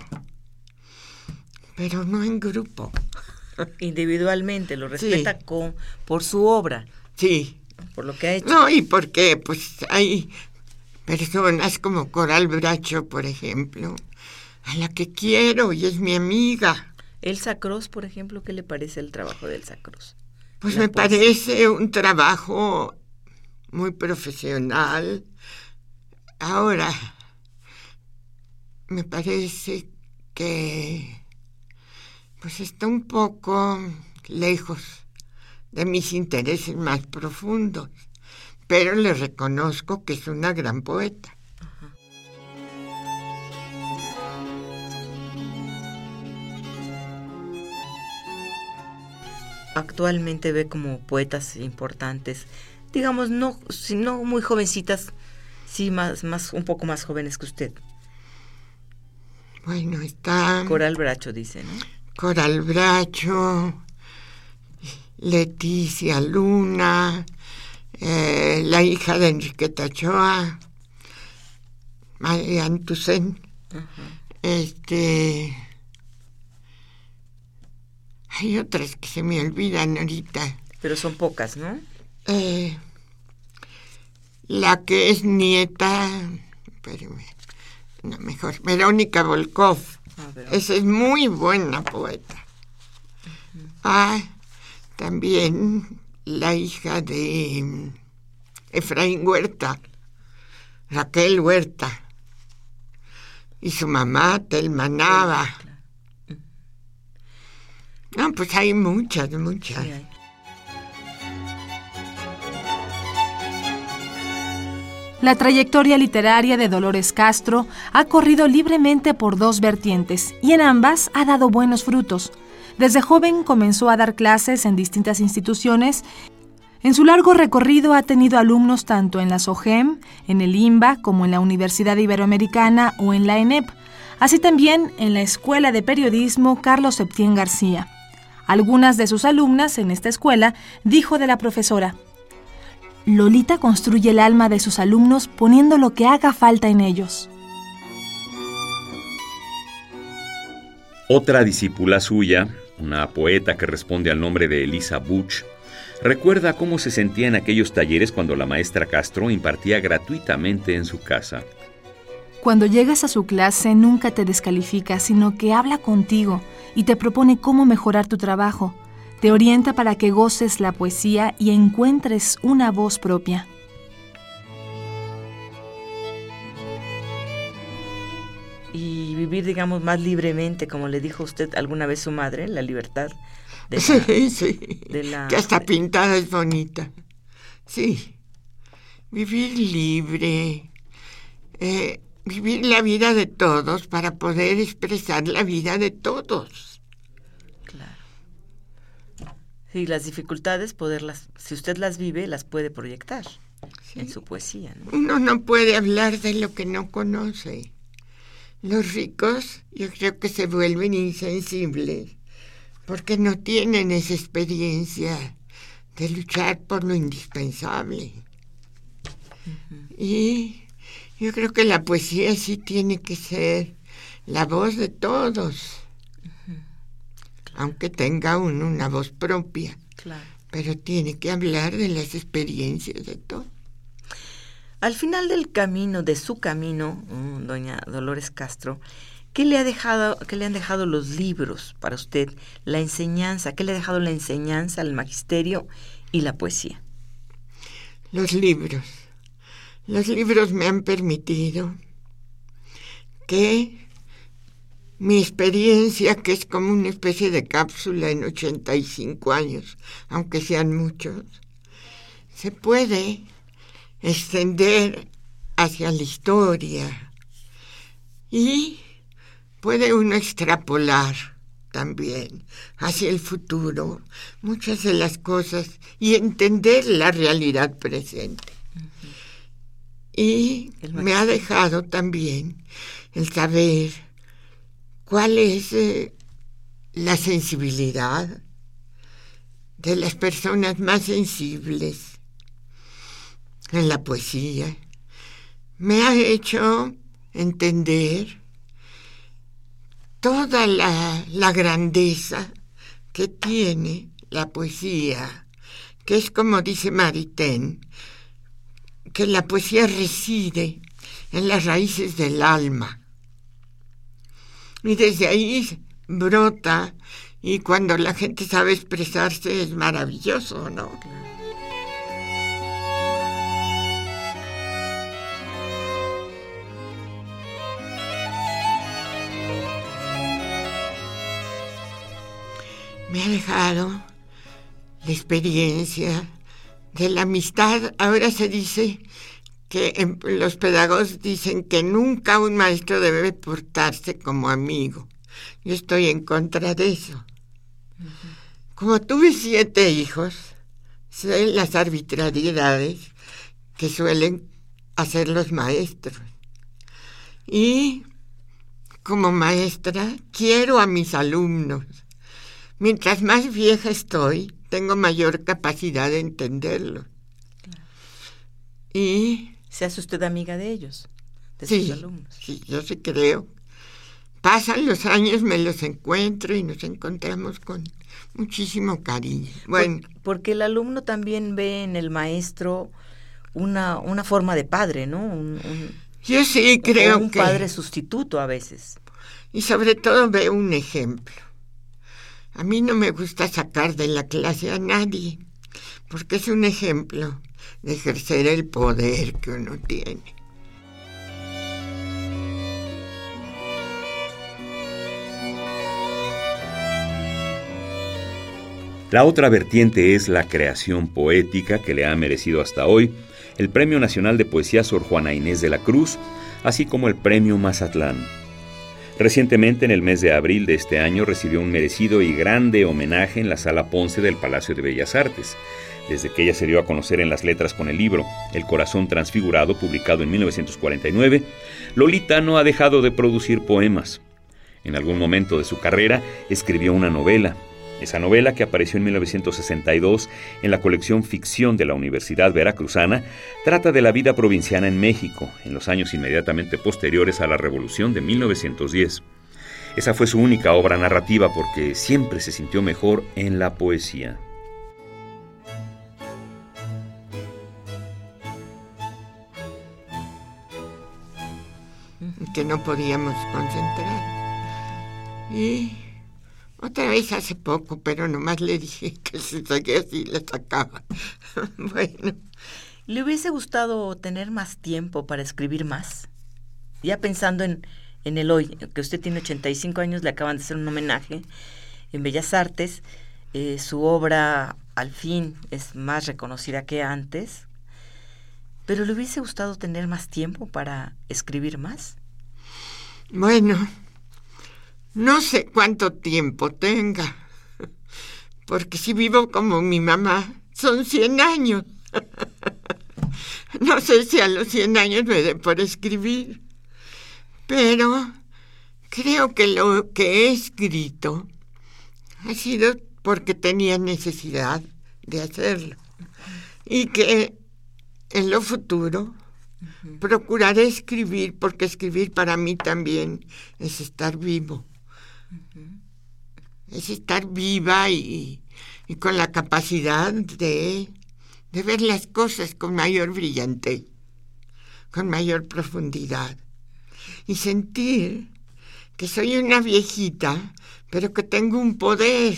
pero 1.75 2.03
no 2.03 2.23
en 2.23 2.39
grupo. 2.39 2.91
Individualmente, 3.79 4.77
lo 4.77 4.87
respeta 4.87 5.39
con, 5.39 5.75
por 6.05 6.23
su 6.23 6.45
obra. 6.45 6.85
Sí. 7.15 7.57
Por 7.95 8.05
lo 8.05 8.15
que 8.15 8.27
ha 8.27 8.35
hecho. 8.35 8.47
No, 8.47 8.69
y 8.69 8.83
porque 8.83 9.37
pues 9.37 9.77
hay 9.89 10.29
personas 11.05 11.79
como 11.79 12.11
Coral 12.11 12.47
Bracho, 12.47 13.07
por 13.07 13.25
ejemplo, 13.25 13.95
a 14.63 14.75
la 14.75 14.89
que 14.89 15.11
quiero 15.11 15.73
y 15.73 15.85
es 15.85 15.99
mi 15.99 16.15
amiga. 16.15 16.93
Elsa 17.21 17.59
Cruz, 17.59 17.87
por 17.87 18.05
ejemplo, 18.05 18.43
¿qué 18.43 18.53
le 18.53 18.63
parece 18.63 18.99
el 18.99 19.11
trabajo 19.11 19.47
de 19.47 19.55
Elsa 19.55 19.77
Cruz? 19.81 20.15
Pues 20.59 20.77
me 20.77 20.89
parece 20.89 21.69
un 21.69 21.91
trabajo 21.91 22.95
muy 23.71 23.91
profesional. 23.91 25.25
Ahora, 26.39 26.91
me 28.87 29.03
parece 29.03 29.87
que 30.33 31.25
pues 32.41 32.59
está 32.59 32.87
un 32.87 33.07
poco 33.07 33.79
lejos 34.27 34.81
de 35.71 35.85
mis 35.85 36.13
intereses 36.13 36.75
más 36.75 37.05
profundos, 37.07 37.89
pero 38.71 38.95
le 38.95 39.13
reconozco 39.13 40.05
que 40.05 40.13
es 40.13 40.29
una 40.29 40.53
gran 40.53 40.81
poeta. 40.81 41.35
Actualmente 49.75 50.53
ve 50.53 50.69
como 50.69 50.99
poetas 50.99 51.57
importantes, 51.57 52.47
digamos, 52.93 53.29
no, 53.29 53.59
no 53.89 54.23
muy 54.23 54.41
jovencitas, 54.41 55.11
sí 55.67 55.91
más, 55.91 56.23
más, 56.23 56.53
un 56.53 56.63
poco 56.63 56.85
más 56.85 57.03
jóvenes 57.03 57.37
que 57.37 57.47
usted. 57.47 57.73
Bueno, 59.65 60.01
está... 60.01 60.63
Coral 60.65 60.95
Bracho 60.95 61.33
dice, 61.33 61.61
¿no? 61.61 61.71
Coral 62.15 62.61
Bracho, 62.61 63.83
Leticia 65.17 66.21
Luna, 66.21 67.25
eh, 68.01 68.61
la 68.65 68.81
hija 68.81 69.17
de 69.19 69.29
Enriqueta 69.29 69.85
Ochoa, 69.85 70.59
María 72.19 72.65
Antusen, 72.65 73.39
este... 74.41 75.55
Hay 78.29 78.57
otras 78.57 78.95
que 78.95 79.07
se 79.07 79.23
me 79.23 79.39
olvidan 79.39 79.97
ahorita. 79.97 80.57
Pero 80.81 80.95
son 80.95 81.15
pocas, 81.15 81.57
¿no? 81.57 81.79
Eh, 82.25 82.75
la 84.47 84.83
que 84.83 85.11
es 85.11 85.23
nieta, 85.23 86.09
espérame, 86.65 87.23
no, 88.03 88.17
mejor, 88.17 88.59
Verónica 88.63 89.21
Volkov. 89.21 89.77
Ah, 90.17 90.31
Esa 90.51 90.73
es 90.73 90.83
muy 90.83 91.27
buena 91.27 91.83
poeta. 91.83 92.45
Ah, 93.83 94.19
también 94.95 96.00
la 96.25 96.53
hija 96.53 97.01
de 97.01 97.61
mm, 97.63 97.93
Efraín 98.71 99.27
Huerta, 99.27 99.79
Raquel 100.89 101.39
Huerta, 101.39 101.89
y 103.61 103.71
su 103.71 103.87
mamá 103.87 104.39
Telma 104.39 104.89
Nava. 104.89 105.47
No, 108.17 108.31
pues 108.33 108.53
hay 108.55 108.73
muchas, 108.73 109.31
muchas. 109.31 109.85
La 115.21 115.35
trayectoria 115.35 115.99
literaria 115.99 116.57
de 116.57 116.67
Dolores 116.67 117.13
Castro 117.13 117.67
ha 117.93 118.05
corrido 118.05 118.47
libremente 118.47 119.13
por 119.13 119.37
dos 119.37 119.59
vertientes 119.59 120.33
y 120.41 120.53
en 120.53 120.61
ambas 120.61 121.11
ha 121.13 121.25
dado 121.25 121.49
buenos 121.49 121.83
frutos. 121.83 122.31
Desde 122.81 122.99
joven 122.99 123.43
comenzó 123.43 123.91
a 123.91 123.95
dar 123.95 124.15
clases 124.15 124.65
en 124.65 124.75
distintas 124.75 125.19
instituciones. 125.19 126.03
En 126.81 126.95
su 126.95 127.05
largo 127.05 127.35
recorrido 127.35 127.93
ha 127.93 128.01
tenido 128.01 128.39
alumnos 128.39 128.85
tanto 128.85 129.19
en 129.19 129.29
la 129.29 129.37
SOGEM, 129.37 129.99
en 130.27 130.41
el 130.41 130.55
IMBA, 130.55 130.95
como 131.03 131.25
en 131.25 131.29
la 131.29 131.39
Universidad 131.39 131.95
Iberoamericana 131.97 132.95
o 132.97 133.13
en 133.13 133.27
la 133.27 133.37
ENEP, 133.37 133.69
así 134.19 134.39
también 134.39 134.91
en 134.97 135.13
la 135.13 135.21
Escuela 135.21 135.71
de 135.71 135.83
Periodismo 135.83 136.59
Carlos 136.59 136.95
Septién 136.95 137.35
García. 137.35 137.87
Algunas 138.47 138.97
de 138.97 139.05
sus 139.05 139.25
alumnas 139.25 139.77
en 139.77 139.91
esta 139.91 140.09
escuela 140.09 140.55
dijo 140.83 141.19
de 141.19 141.27
la 141.27 141.37
profesora, 141.37 141.93
Lolita 143.05 143.59
construye 143.59 144.09
el 144.09 144.17
alma 144.17 144.49
de 144.49 144.59
sus 144.59 144.79
alumnos 144.79 145.27
poniendo 145.27 145.77
lo 145.77 145.93
que 145.93 146.07
haga 146.07 146.33
falta 146.33 146.67
en 146.67 146.81
ellos. 146.81 147.29
Otra 151.07 151.43
discípula 151.43 151.99
suya, 151.99 152.47
una 152.81 153.07
poeta 153.09 153.57
que 153.57 153.65
responde 153.65 154.11
al 154.11 154.19
nombre 154.19 154.47
de 154.47 154.63
Elisa 154.63 154.97
Butch, 154.97 155.43
recuerda 156.01 156.53
cómo 156.53 156.79
se 156.79 156.91
sentía 156.91 157.27
en 157.27 157.35
aquellos 157.35 157.73
talleres 157.73 158.11
cuando 158.11 158.35
la 158.35 158.45
maestra 158.45 158.85
Castro 158.85 159.29
impartía 159.29 159.79
gratuitamente 159.79 160.75
en 160.75 160.85
su 160.85 160.99
casa. 160.99 161.43
Cuando 162.41 162.65
llegas 162.65 163.03
a 163.03 163.07
su 163.07 163.25
clase 163.27 163.75
nunca 163.75 164.09
te 164.09 164.25
descalifica, 164.25 164.99
sino 164.99 165.37
que 165.37 165.53
habla 165.53 165.77
contigo 165.77 166.41
y 166.73 166.83
te 166.83 166.95
propone 166.95 167.37
cómo 167.37 167.65
mejorar 167.65 168.07
tu 168.07 168.17
trabajo. 168.17 168.73
Te 169.19 169.31
orienta 169.31 169.73
para 169.73 169.95
que 169.95 170.09
goces 170.09 170.59
la 170.59 170.71
poesía 170.71 171.35
y 171.37 171.51
encuentres 171.51 172.37
una 172.41 172.71
voz 172.71 172.97
propia. 172.97 173.45
Vivir, 179.31 179.45
digamos, 179.45 179.81
más 179.81 179.99
libremente, 179.99 180.67
como 180.67 180.89
le 180.89 180.99
dijo 180.99 181.23
usted 181.23 181.55
alguna 181.55 181.85
vez 181.85 182.01
su 182.01 182.11
madre, 182.11 182.49
la 182.49 182.61
libertad. 182.61 183.09
De 183.69 183.79
sí, 183.79 184.29
sí. 184.29 184.59
que 185.29 185.35
hasta 185.37 185.61
pintada 185.61 186.17
es 186.17 186.29
bonita. 186.29 186.91
Sí. 187.65 188.17
Vivir 189.09 189.57
libre. 189.57 190.71
Eh, 191.59 192.01
vivir 192.25 192.65
la 192.65 192.81
vida 192.81 193.13
de 193.13 193.25
todos 193.25 193.87
para 193.87 194.15
poder 194.15 194.59
expresar 194.59 195.25
la 195.29 195.43
vida 195.43 195.77
de 195.77 195.91
todos. 195.91 196.81
Claro. 197.63 199.35
Sí, 199.71 199.87
las 199.87 200.03
dificultades, 200.03 200.73
poderlas, 200.73 201.29
si 201.37 201.53
usted 201.53 201.77
las 201.77 201.97
vive, 201.97 202.27
las 202.27 202.43
puede 202.43 202.69
proyectar 202.69 203.25
en 203.95 204.09
su 204.09 204.23
poesía. 204.23 204.75
Uno 204.91 205.19
no 205.19 205.43
puede 205.43 205.77
hablar 205.77 206.19
de 206.19 206.33
lo 206.33 206.53
que 206.53 206.65
no 206.65 206.91
conoce. 206.91 207.71
Los 208.61 208.93
ricos 208.93 209.61
yo 209.71 209.89
creo 209.89 210.19
que 210.19 210.29
se 210.29 210.45
vuelven 210.45 210.93
insensibles 210.93 212.15
porque 212.85 213.17
no 213.17 213.37
tienen 213.39 213.91
esa 213.91 214.13
experiencia 214.13 215.35
de 215.95 216.09
luchar 216.09 216.59
por 216.61 216.83
lo 216.83 216.93
indispensable. 216.93 218.13
Y 219.97 220.63
yo 221.19 221.31
creo 221.31 221.53
que 221.53 221.63
la 221.63 221.83
poesía 221.83 222.35
sí 222.35 222.57
tiene 222.57 223.01
que 223.01 223.15
ser 223.15 223.75
la 224.25 224.45
voz 224.45 224.77
de 224.77 224.89
todos, 224.89 225.79
aunque 227.55 227.89
tenga 227.89 228.37
uno 228.37 228.67
una 228.67 228.89
voz 228.89 229.09
propia, 229.09 229.77
pero 230.51 230.77
tiene 230.77 231.17
que 231.17 231.31
hablar 231.31 231.75
de 231.75 231.87
las 231.87 232.13
experiencias 232.15 233.05
de 233.05 233.15
todos. 233.15 233.47
Al 234.81 234.95
final 234.95 235.27
del 235.27 235.51
camino, 235.51 236.01
de 236.01 236.15
su 236.15 236.39
camino, 236.39 237.03
mm, 237.07 237.45
doña 237.45 237.81
Dolores 237.85 238.31
Castro, 238.31 238.79
¿qué 239.31 239.45
le, 239.45 239.59
ha 239.59 239.63
dejado, 239.63 240.17
¿qué 240.27 240.35
le 240.35 240.45
han 240.45 240.53
dejado 240.53 240.87
los 240.87 241.09
libros 241.09 241.75
para 241.79 241.93
usted? 241.93 242.33
La 242.65 242.79
enseñanza, 242.79 243.53
¿qué 243.53 243.63
le 243.63 243.73
ha 243.73 243.75
dejado 243.75 243.99
la 243.99 244.09
enseñanza, 244.09 244.81
el 244.81 244.93
magisterio 244.93 245.67
y 246.11 246.21
la 246.21 246.35
poesía? 246.35 246.81
Los 248.11 248.33
libros. 248.33 248.83
Los 249.85 250.07
libros 250.07 250.51
me 250.51 250.65
han 250.65 250.81
permitido 250.81 251.75
que 253.27 253.87
mi 254.97 255.19
experiencia, 255.19 256.15
que 256.15 256.31
es 256.31 256.47
como 256.47 256.73
una 256.73 256.89
especie 256.89 257.29
de 257.29 257.47
cápsula 257.47 258.09
en 258.09 258.23
85 258.23 259.31
años, 259.31 259.77
aunque 260.09 260.41
sean 260.41 260.75
muchos, 260.75 261.23
se 262.33 262.49
puede 262.49 263.21
extender 264.01 265.07
hacia 265.55 265.91
la 265.91 266.03
historia. 266.03 267.13
Y 268.29 268.79
puede 269.59 269.93
uno 269.93 270.15
extrapolar 270.15 271.15
también 271.71 272.43
hacia 272.77 273.09
el 273.09 273.19
futuro 273.19 274.01
muchas 274.41 274.83
de 274.83 274.93
las 274.93 275.17
cosas 275.17 275.79
y 275.99 276.15
entender 276.15 276.85
la 276.85 277.11
realidad 277.11 277.77
presente. 277.77 278.53
Y 280.13 280.71
me 280.91 281.13
ha 281.13 281.25
dejado 281.25 281.83
también 281.83 282.63
el 283.13 283.31
saber 283.31 283.91
cuál 285.05 285.37
es 285.37 285.71
eh, 285.73 286.13
la 286.93 287.15
sensibilidad 287.15 288.41
de 289.77 289.95
las 289.95 290.15
personas 290.15 290.79
más 290.79 291.03
sensibles 291.03 292.10
en 293.71 293.87
la 293.87 294.03
poesía, 294.03 294.75
me 295.77 296.03
ha 296.03 296.15
hecho 296.15 296.93
entender 297.33 298.41
toda 300.19 300.67
la, 300.67 301.25
la 301.29 301.51
grandeza 301.51 302.51
que 303.11 303.27
tiene 303.27 304.09
la 304.29 304.49
poesía, 304.49 305.47
que 306.05 306.17
es 306.17 306.31
como 306.31 306.61
dice 306.61 306.91
Maritain, 306.91 307.85
que 309.13 309.27
la 309.27 309.47
poesía 309.47 309.87
reside 309.87 310.81
en 311.31 311.47
las 311.47 311.65
raíces 311.65 312.17
del 312.17 312.41
alma. 312.41 312.99
Y 314.83 314.95
desde 314.95 315.27
ahí 315.27 315.79
brota 316.07 316.93
y 317.41 317.59
cuando 317.59 317.97
la 317.97 318.13
gente 318.13 318.45
sabe 318.45 318.73
expresarse 318.73 319.63
es 319.63 319.71
maravilloso, 319.71 320.69
¿no? 320.69 320.99
Me 333.11 333.21
ha 333.23 333.27
dejado 333.27 333.89
la 335.05 335.11
experiencia 335.11 336.27
de 336.93 337.09
la 337.09 337.23
amistad. 337.23 337.93
Ahora 337.97 338.31
se 338.31 338.47
dice 338.47 338.99
que 339.67 340.17
los 340.23 340.55
pedagogos 340.55 341.21
dicen 341.21 341.63
que 341.63 341.83
nunca 341.83 342.39
un 342.39 342.55
maestro 342.55 342.99
debe 342.99 343.33
portarse 343.33 344.17
como 344.17 344.49
amigo. 344.49 345.07
Yo 345.63 345.73
estoy 345.73 346.07
en 346.07 346.23
contra 346.23 346.73
de 346.73 346.91
eso. 346.91 347.25
Como 348.75 349.01
tuve 349.01 349.33
siete 349.33 349.91
hijos, 349.91 350.35
sé 351.09 351.47
las 351.47 351.75
arbitrariedades 351.75 353.11
que 353.77 353.89
suelen 353.89 354.49
hacer 354.95 355.27
los 355.27 355.51
maestros. 355.51 356.21
Y 357.45 358.03
como 359.03 359.31
maestra 359.31 360.15
quiero 360.31 360.79
a 360.79 360.87
mis 360.87 361.13
alumnos. 361.13 361.85
Mientras 362.81 363.21
más 363.21 363.53
vieja 363.53 363.91
estoy, 363.91 364.51
tengo 364.69 364.95
mayor 364.95 365.43
capacidad 365.43 366.09
de 366.09 366.19
entenderlo. 366.19 367.05
Y 368.91 369.51
¿Se 369.69 369.85
hace 369.85 369.99
usted 369.99 370.23
amiga 370.23 370.57
de 370.57 370.71
ellos, 370.71 371.07
de 371.59 371.67
sí, 371.67 371.81
sus 371.81 371.91
alumnos? 371.91 372.35
Sí, 372.41 372.59
yo 372.67 372.81
sí 372.81 372.95
creo. 372.95 373.45
Pasan 374.41 374.87
los 374.87 375.05
años, 375.05 375.43
me 375.43 375.59
los 375.59 375.83
encuentro 375.83 376.55
y 376.55 376.63
nos 376.63 376.83
encontramos 376.83 377.59
con 377.59 377.83
muchísimo 378.33 379.03
cariño. 379.03 379.51
Bueno. 379.67 379.99
porque 380.23 380.53
el 380.53 380.63
alumno 380.63 381.03
también 381.03 381.55
ve 381.55 381.83
en 381.83 381.95
el 381.95 382.09
maestro 382.09 382.89
una, 383.53 383.99
una 383.99 384.23
forma 384.23 384.55
de 384.55 384.63
padre, 384.63 385.05
¿no? 385.05 385.23
Un, 385.23 385.59
yo 386.23 386.43
sí 386.43 386.81
creo 386.83 387.19
un 387.19 387.29
padre 387.29 387.69
sustituto 387.69 388.39
a 388.39 388.47
veces. 388.47 388.95
Y 389.53 389.61
sobre 389.61 389.93
todo 389.93 390.31
ve 390.31 390.49
un 390.49 390.73
ejemplo. 390.73 391.50
A 392.61 392.63
mí 392.63 392.83
no 392.83 392.93
me 392.93 393.09
gusta 393.09 393.47
sacar 393.47 393.95
de 393.95 394.07
la 394.07 394.27
clase 394.27 394.69
a 394.69 394.77
nadie, 394.77 395.39
porque 396.11 396.35
es 396.35 396.47
un 396.47 396.63
ejemplo 396.63 397.41
de 397.81 397.93
ejercer 397.93 398.45
el 398.45 398.67
poder 398.67 399.33
que 399.41 399.49
uno 399.49 399.79
tiene. 399.79 400.21
La 409.09 409.23
otra 409.23 409.49
vertiente 409.49 410.13
es 410.13 410.29
la 410.29 410.47
creación 410.47 411.07
poética 411.07 411.81
que 411.81 411.95
le 411.95 412.05
ha 412.05 412.15
merecido 412.15 412.61
hasta 412.61 412.85
hoy 412.85 413.11
el 413.57 413.71
Premio 413.71 413.99
Nacional 413.99 414.37
de 414.37 414.45
Poesía 414.45 414.83
Sor 414.83 415.01
Juana 415.01 415.33
Inés 415.33 415.61
de 415.61 415.69
la 415.71 415.79
Cruz, 415.79 416.19
así 416.63 416.85
como 416.85 417.07
el 417.07 417.15
Premio 417.15 417.57
Mazatlán. 417.57 418.23
Recientemente, 419.19 419.85
en 419.85 419.91
el 419.91 420.01
mes 420.01 420.21
de 420.21 420.33
abril 420.33 420.65
de 420.65 420.73
este 420.73 420.99
año, 420.99 421.25
recibió 421.25 421.61
un 421.61 421.71
merecido 421.71 422.21
y 422.21 422.33
grande 422.33 422.85
homenaje 422.85 423.39
en 423.39 423.49
la 423.49 423.57
Sala 423.57 423.89
Ponce 423.89 424.21
del 424.21 424.35
Palacio 424.35 424.73
de 424.73 424.81
Bellas 424.81 425.15
Artes, 425.15 425.55
desde 426.09 426.31
que 426.31 426.43
ella 426.43 426.53
se 426.53 426.65
dio 426.65 426.79
a 426.79 426.85
conocer 426.85 427.19
en 427.19 427.29
las 427.29 427.43
letras 427.43 427.73
con 427.73 427.87
el 427.87 427.97
libro 427.97 428.25
El 428.53 428.65
corazón 428.65 429.07
transfigurado, 429.07 429.77
publicado 429.77 430.23
en 430.23 430.31
1949, 430.31 431.43
Lolita 431.95 432.41
no 432.41 432.57
ha 432.57 432.63
dejado 432.63 433.01
de 433.01 433.11
producir 433.11 433.61
poemas. 433.61 434.21
En 434.83 434.95
algún 434.95 435.19
momento 435.19 435.57
de 435.57 435.63
su 435.63 435.79
carrera 435.79 436.21
escribió 436.49 436.93
una 436.93 437.09
novela. 437.09 437.55
Esa 438.01 438.19
novela, 438.19 438.53
que 438.53 438.63
apareció 438.63 438.97
en 438.97 439.05
1962 439.05 440.29
en 440.63 440.71
la 440.71 440.81
colección 440.81 441.23
Ficción 441.23 441.77
de 441.77 441.85
la 441.85 441.93
Universidad 441.93 442.51
Veracruzana, 442.51 443.23
trata 443.63 443.91
de 443.91 444.01
la 444.01 444.11
vida 444.11 444.33
provinciana 444.33 444.87
en 444.87 444.99
México, 444.99 445.49
en 445.63 445.73
los 445.73 445.87
años 445.87 446.13
inmediatamente 446.13 446.77
posteriores 446.77 447.41
a 447.41 447.47
la 447.47 447.57
Revolución 447.57 448.13
de 448.13 448.21
1910. 448.21 449.23
Esa 449.95 450.13
fue 450.13 450.25
su 450.25 450.39
única 450.39 450.73
obra 450.73 450.97
narrativa 450.97 451.53
porque 451.53 451.95
siempre 451.95 452.39
se 452.39 452.51
sintió 452.51 452.81
mejor 452.81 453.23
en 453.35 453.59
la 453.59 453.75
poesía. 453.75 454.37
que 462.53 462.65
no 462.65 462.83
podíamos 462.83 463.33
concentrar. 463.53 464.41
Y 465.53 465.95
otra 466.81 467.07
vez 467.07 467.31
hace 467.31 467.55
poco, 467.55 468.01
pero 468.01 468.27
nomás 468.27 468.59
le 468.59 468.77
dije 468.77 469.13
que 469.23 469.39
si 469.39 469.63
seguía 469.65 469.99
así 469.99 470.25
le 470.25 470.39
sacaba. 470.39 471.03
bueno. 471.77 472.35
¿Le 473.07 473.23
hubiese 473.23 473.49
gustado 473.49 474.15
tener 474.15 474.51
más 474.51 474.77
tiempo 474.77 475.25
para 475.25 475.41
escribir 475.41 475.85
más? 475.85 476.27
Ya 477.03 477.17
pensando 477.17 477.63
en, 477.63 477.85
en 478.23 478.37
el 478.37 478.51
hoy, 478.51 478.67
que 478.67 479.01
usted 479.01 479.19
tiene 479.19 479.39
85 479.39 480.01
años, 480.01 480.23
le 480.23 480.29
acaban 480.29 480.57
de 480.57 480.63
hacer 480.63 480.77
un 480.77 480.87
homenaje 480.87 481.41
en 482.11 482.23
Bellas 482.23 482.53
Artes. 482.53 483.03
Eh, 483.53 483.79
su 483.79 484.03
obra 484.03 484.75
al 484.95 485.11
fin 485.11 485.55
es 485.71 485.95
más 485.95 486.25
reconocida 486.25 486.85
que 486.85 487.03
antes. 487.03 487.67
¿Pero 488.85 489.05
le 489.05 489.13
hubiese 489.13 489.39
gustado 489.39 489.75
tener 489.75 490.07
más 490.07 490.27
tiempo 490.27 490.67
para 490.67 491.15
escribir 491.29 491.77
más? 491.77 492.17
Bueno, 493.31 493.77
no 495.13 495.41
sé 495.41 495.65
cuánto 495.65 496.13
tiempo 496.13 496.71
tenga, 496.71 497.35
porque 498.65 498.97
si 498.97 499.13
vivo 499.13 499.51
como 499.51 499.81
mi 499.81 499.99
mamá, 499.99 500.53
son 500.73 501.05
100 501.05 501.41
años. 501.41 501.83
No 503.79 504.01
sé 504.01 504.25
si 504.25 504.41
a 504.41 504.49
los 504.49 504.67
100 504.67 504.97
años 504.97 505.23
me 505.23 505.41
dé 505.41 505.55
por 505.55 505.79
escribir, 505.79 506.61
pero 507.67 508.33
creo 509.09 509.55
que 509.55 509.67
lo 509.67 510.11
que 510.11 510.49
he 510.49 510.51
escrito 510.51 511.47
ha 512.43 512.53
sido 512.53 512.97
porque 513.21 513.53
tenía 513.53 513.97
necesidad 513.97 514.81
de 515.25 515.41
hacerlo 515.41 515.95
y 516.85 517.07
que 517.07 517.57
en 518.31 518.49
lo 518.49 518.61
futuro 518.61 519.33
Procuraré 520.19 520.83
escribir 520.83 521.57
porque 521.57 521.85
escribir 521.85 522.31
para 522.31 522.55
mí 522.57 522.75
también 522.75 523.45
es 523.79 524.01
estar 524.01 524.37
vivo. 524.37 524.85
Es 526.87 527.09
estar 527.09 527.47
viva 527.47 528.09
y, 528.09 528.61
con 529.19 529.37
la 529.37 529.51
capacidad 529.51 530.33
de, 530.33 531.09
de 531.71 531.83
ver 531.83 532.01
las 532.01 532.27
cosas 532.27 532.75
con 532.75 532.95
mayor 532.95 533.33
brillantez, 533.33 534.05
con 535.11 535.29
mayor 535.29 535.67
profundidad. 535.67 536.57
Y 537.47 537.55
sentir 537.55 538.49
que 539.17 539.27
soy 539.27 539.57
una 539.57 539.81
viejita, 539.81 540.73
pero 541.09 541.33
que 541.33 541.43
tengo 541.43 541.77
un 541.77 541.97
poder, 541.97 542.57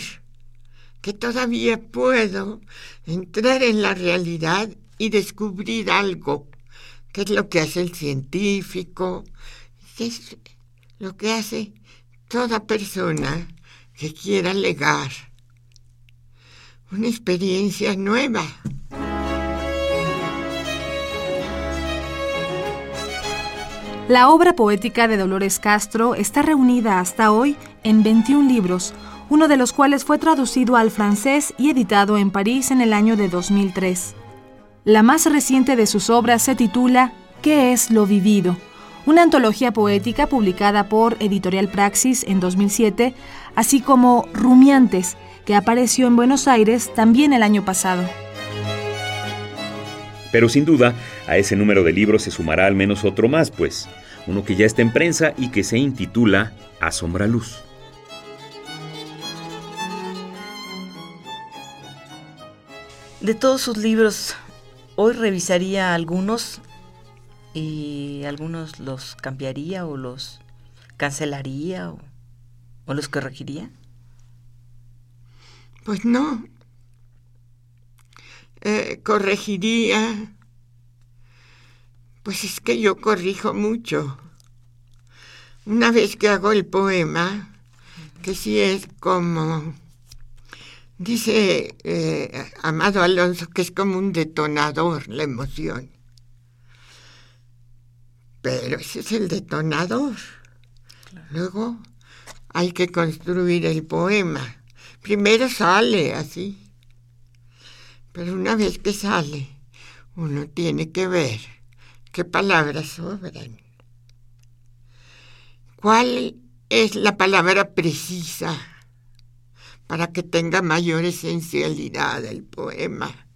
que 1.00 1.12
todavía 1.12 1.80
puedo 1.80 2.60
entrar 3.04 3.62
en 3.62 3.82
la 3.82 3.94
realidad 3.94 4.70
y 4.98 5.10
descubrir 5.10 5.90
algo 5.90 6.48
qué 7.12 7.22
es 7.22 7.30
lo 7.30 7.48
que 7.48 7.60
hace 7.60 7.80
el 7.80 7.94
científico, 7.94 9.24
qué 9.96 10.06
es 10.06 10.36
lo 10.98 11.16
que 11.16 11.32
hace 11.32 11.72
toda 12.34 12.58
persona 12.58 13.46
que 13.96 14.12
quiera 14.12 14.52
legar 14.52 15.08
una 16.90 17.06
experiencia 17.06 17.94
nueva. 17.94 18.42
La 24.08 24.30
obra 24.30 24.56
poética 24.56 25.06
de 25.06 25.16
Dolores 25.16 25.60
Castro 25.60 26.16
está 26.16 26.42
reunida 26.42 26.98
hasta 26.98 27.30
hoy 27.30 27.56
en 27.84 28.02
21 28.02 28.48
libros, 28.48 28.94
uno 29.30 29.46
de 29.46 29.56
los 29.56 29.72
cuales 29.72 30.04
fue 30.04 30.18
traducido 30.18 30.74
al 30.74 30.90
francés 30.90 31.54
y 31.56 31.70
editado 31.70 32.18
en 32.18 32.32
París 32.32 32.72
en 32.72 32.80
el 32.80 32.94
año 32.94 33.14
de 33.16 33.28
2003. 33.28 34.16
La 34.82 35.04
más 35.04 35.26
reciente 35.26 35.76
de 35.76 35.86
sus 35.86 36.10
obras 36.10 36.42
se 36.42 36.56
titula 36.56 37.12
¿Qué 37.42 37.72
es 37.72 37.92
lo 37.92 38.06
vivido? 38.06 38.56
Una 39.06 39.22
antología 39.22 39.72
poética 39.72 40.26
publicada 40.26 40.88
por 40.88 41.16
Editorial 41.20 41.68
Praxis 41.68 42.24
en 42.26 42.40
2007, 42.40 43.14
así 43.54 43.80
como 43.80 44.26
Rumiantes, 44.32 45.16
que 45.44 45.54
apareció 45.54 46.06
en 46.06 46.16
Buenos 46.16 46.48
Aires 46.48 46.92
también 46.94 47.32
el 47.32 47.42
año 47.42 47.64
pasado. 47.64 48.02
Pero 50.32 50.48
sin 50.48 50.64
duda, 50.64 50.94
a 51.28 51.36
ese 51.36 51.54
número 51.54 51.84
de 51.84 51.92
libros 51.92 52.22
se 52.22 52.30
sumará 52.30 52.66
al 52.66 52.74
menos 52.74 53.04
otro 53.04 53.28
más, 53.28 53.50
pues, 53.50 53.88
uno 54.26 54.44
que 54.44 54.56
ya 54.56 54.64
está 54.64 54.82
en 54.82 54.92
prensa 54.92 55.34
y 55.36 55.48
que 55.50 55.64
se 55.64 55.76
intitula 55.76 56.54
Asombra 56.80 57.26
Luz. 57.26 57.60
De 63.20 63.34
todos 63.34 63.60
sus 63.60 63.76
libros, 63.76 64.34
Hoy 64.96 65.12
revisaría 65.12 65.92
algunos 65.92 66.60
y 67.54 68.24
algunos 68.24 68.80
los 68.80 69.14
cambiaría 69.14 69.86
o 69.86 69.96
los 69.96 70.40
cancelaría 70.96 71.90
o, 71.90 72.00
los 72.94 73.08
corregiría. 73.08 73.70
Pues 75.84 76.04
no. 76.04 76.44
Eh, 78.60 79.00
corregiría. 79.02 80.34
Pues 82.22 82.44
es 82.44 82.60
que 82.60 82.80
yo 82.80 82.96
corrijo 82.96 83.54
mucho. 83.54 84.18
Una 85.66 85.90
vez 85.90 86.16
que 86.16 86.28
hago 86.28 86.52
el 86.52 86.66
poema, 86.66 87.54
que 88.22 88.34
si 88.34 88.58
es 88.58 88.86
como 89.00 89.74
Dice 90.98 91.74
eh, 91.82 92.52
Amado 92.62 93.02
Alonso 93.02 93.48
que 93.48 93.62
es 93.62 93.72
como 93.72 93.98
un 93.98 94.12
detonador 94.12 95.08
la 95.08 95.24
emoción. 95.24 95.93
Pero 98.44 98.76
ese 98.76 99.00
es 99.00 99.10
el 99.12 99.28
detonador. 99.28 100.16
Luego 101.30 101.78
hay 102.50 102.72
que 102.72 102.88
construir 102.88 103.64
el 103.64 103.86
poema. 103.86 104.62
Primero 105.00 105.48
sale 105.48 106.12
así. 106.12 106.58
Pero 108.12 108.34
una 108.34 108.54
vez 108.54 108.78
que 108.78 108.92
sale, 108.92 109.48
uno 110.14 110.46
tiene 110.46 110.92
que 110.92 111.08
ver 111.08 111.40
qué 112.12 112.26
palabras 112.26 112.86
sobran. 112.86 113.62
¿Cuál 115.76 116.36
es 116.68 116.96
la 116.96 117.16
palabra 117.16 117.74
precisa 117.74 118.54
para 119.86 120.12
que 120.12 120.22
tenga 120.22 120.60
mayor 120.60 121.06
esencialidad 121.06 122.22
el 122.26 122.44
poema? 122.44 123.26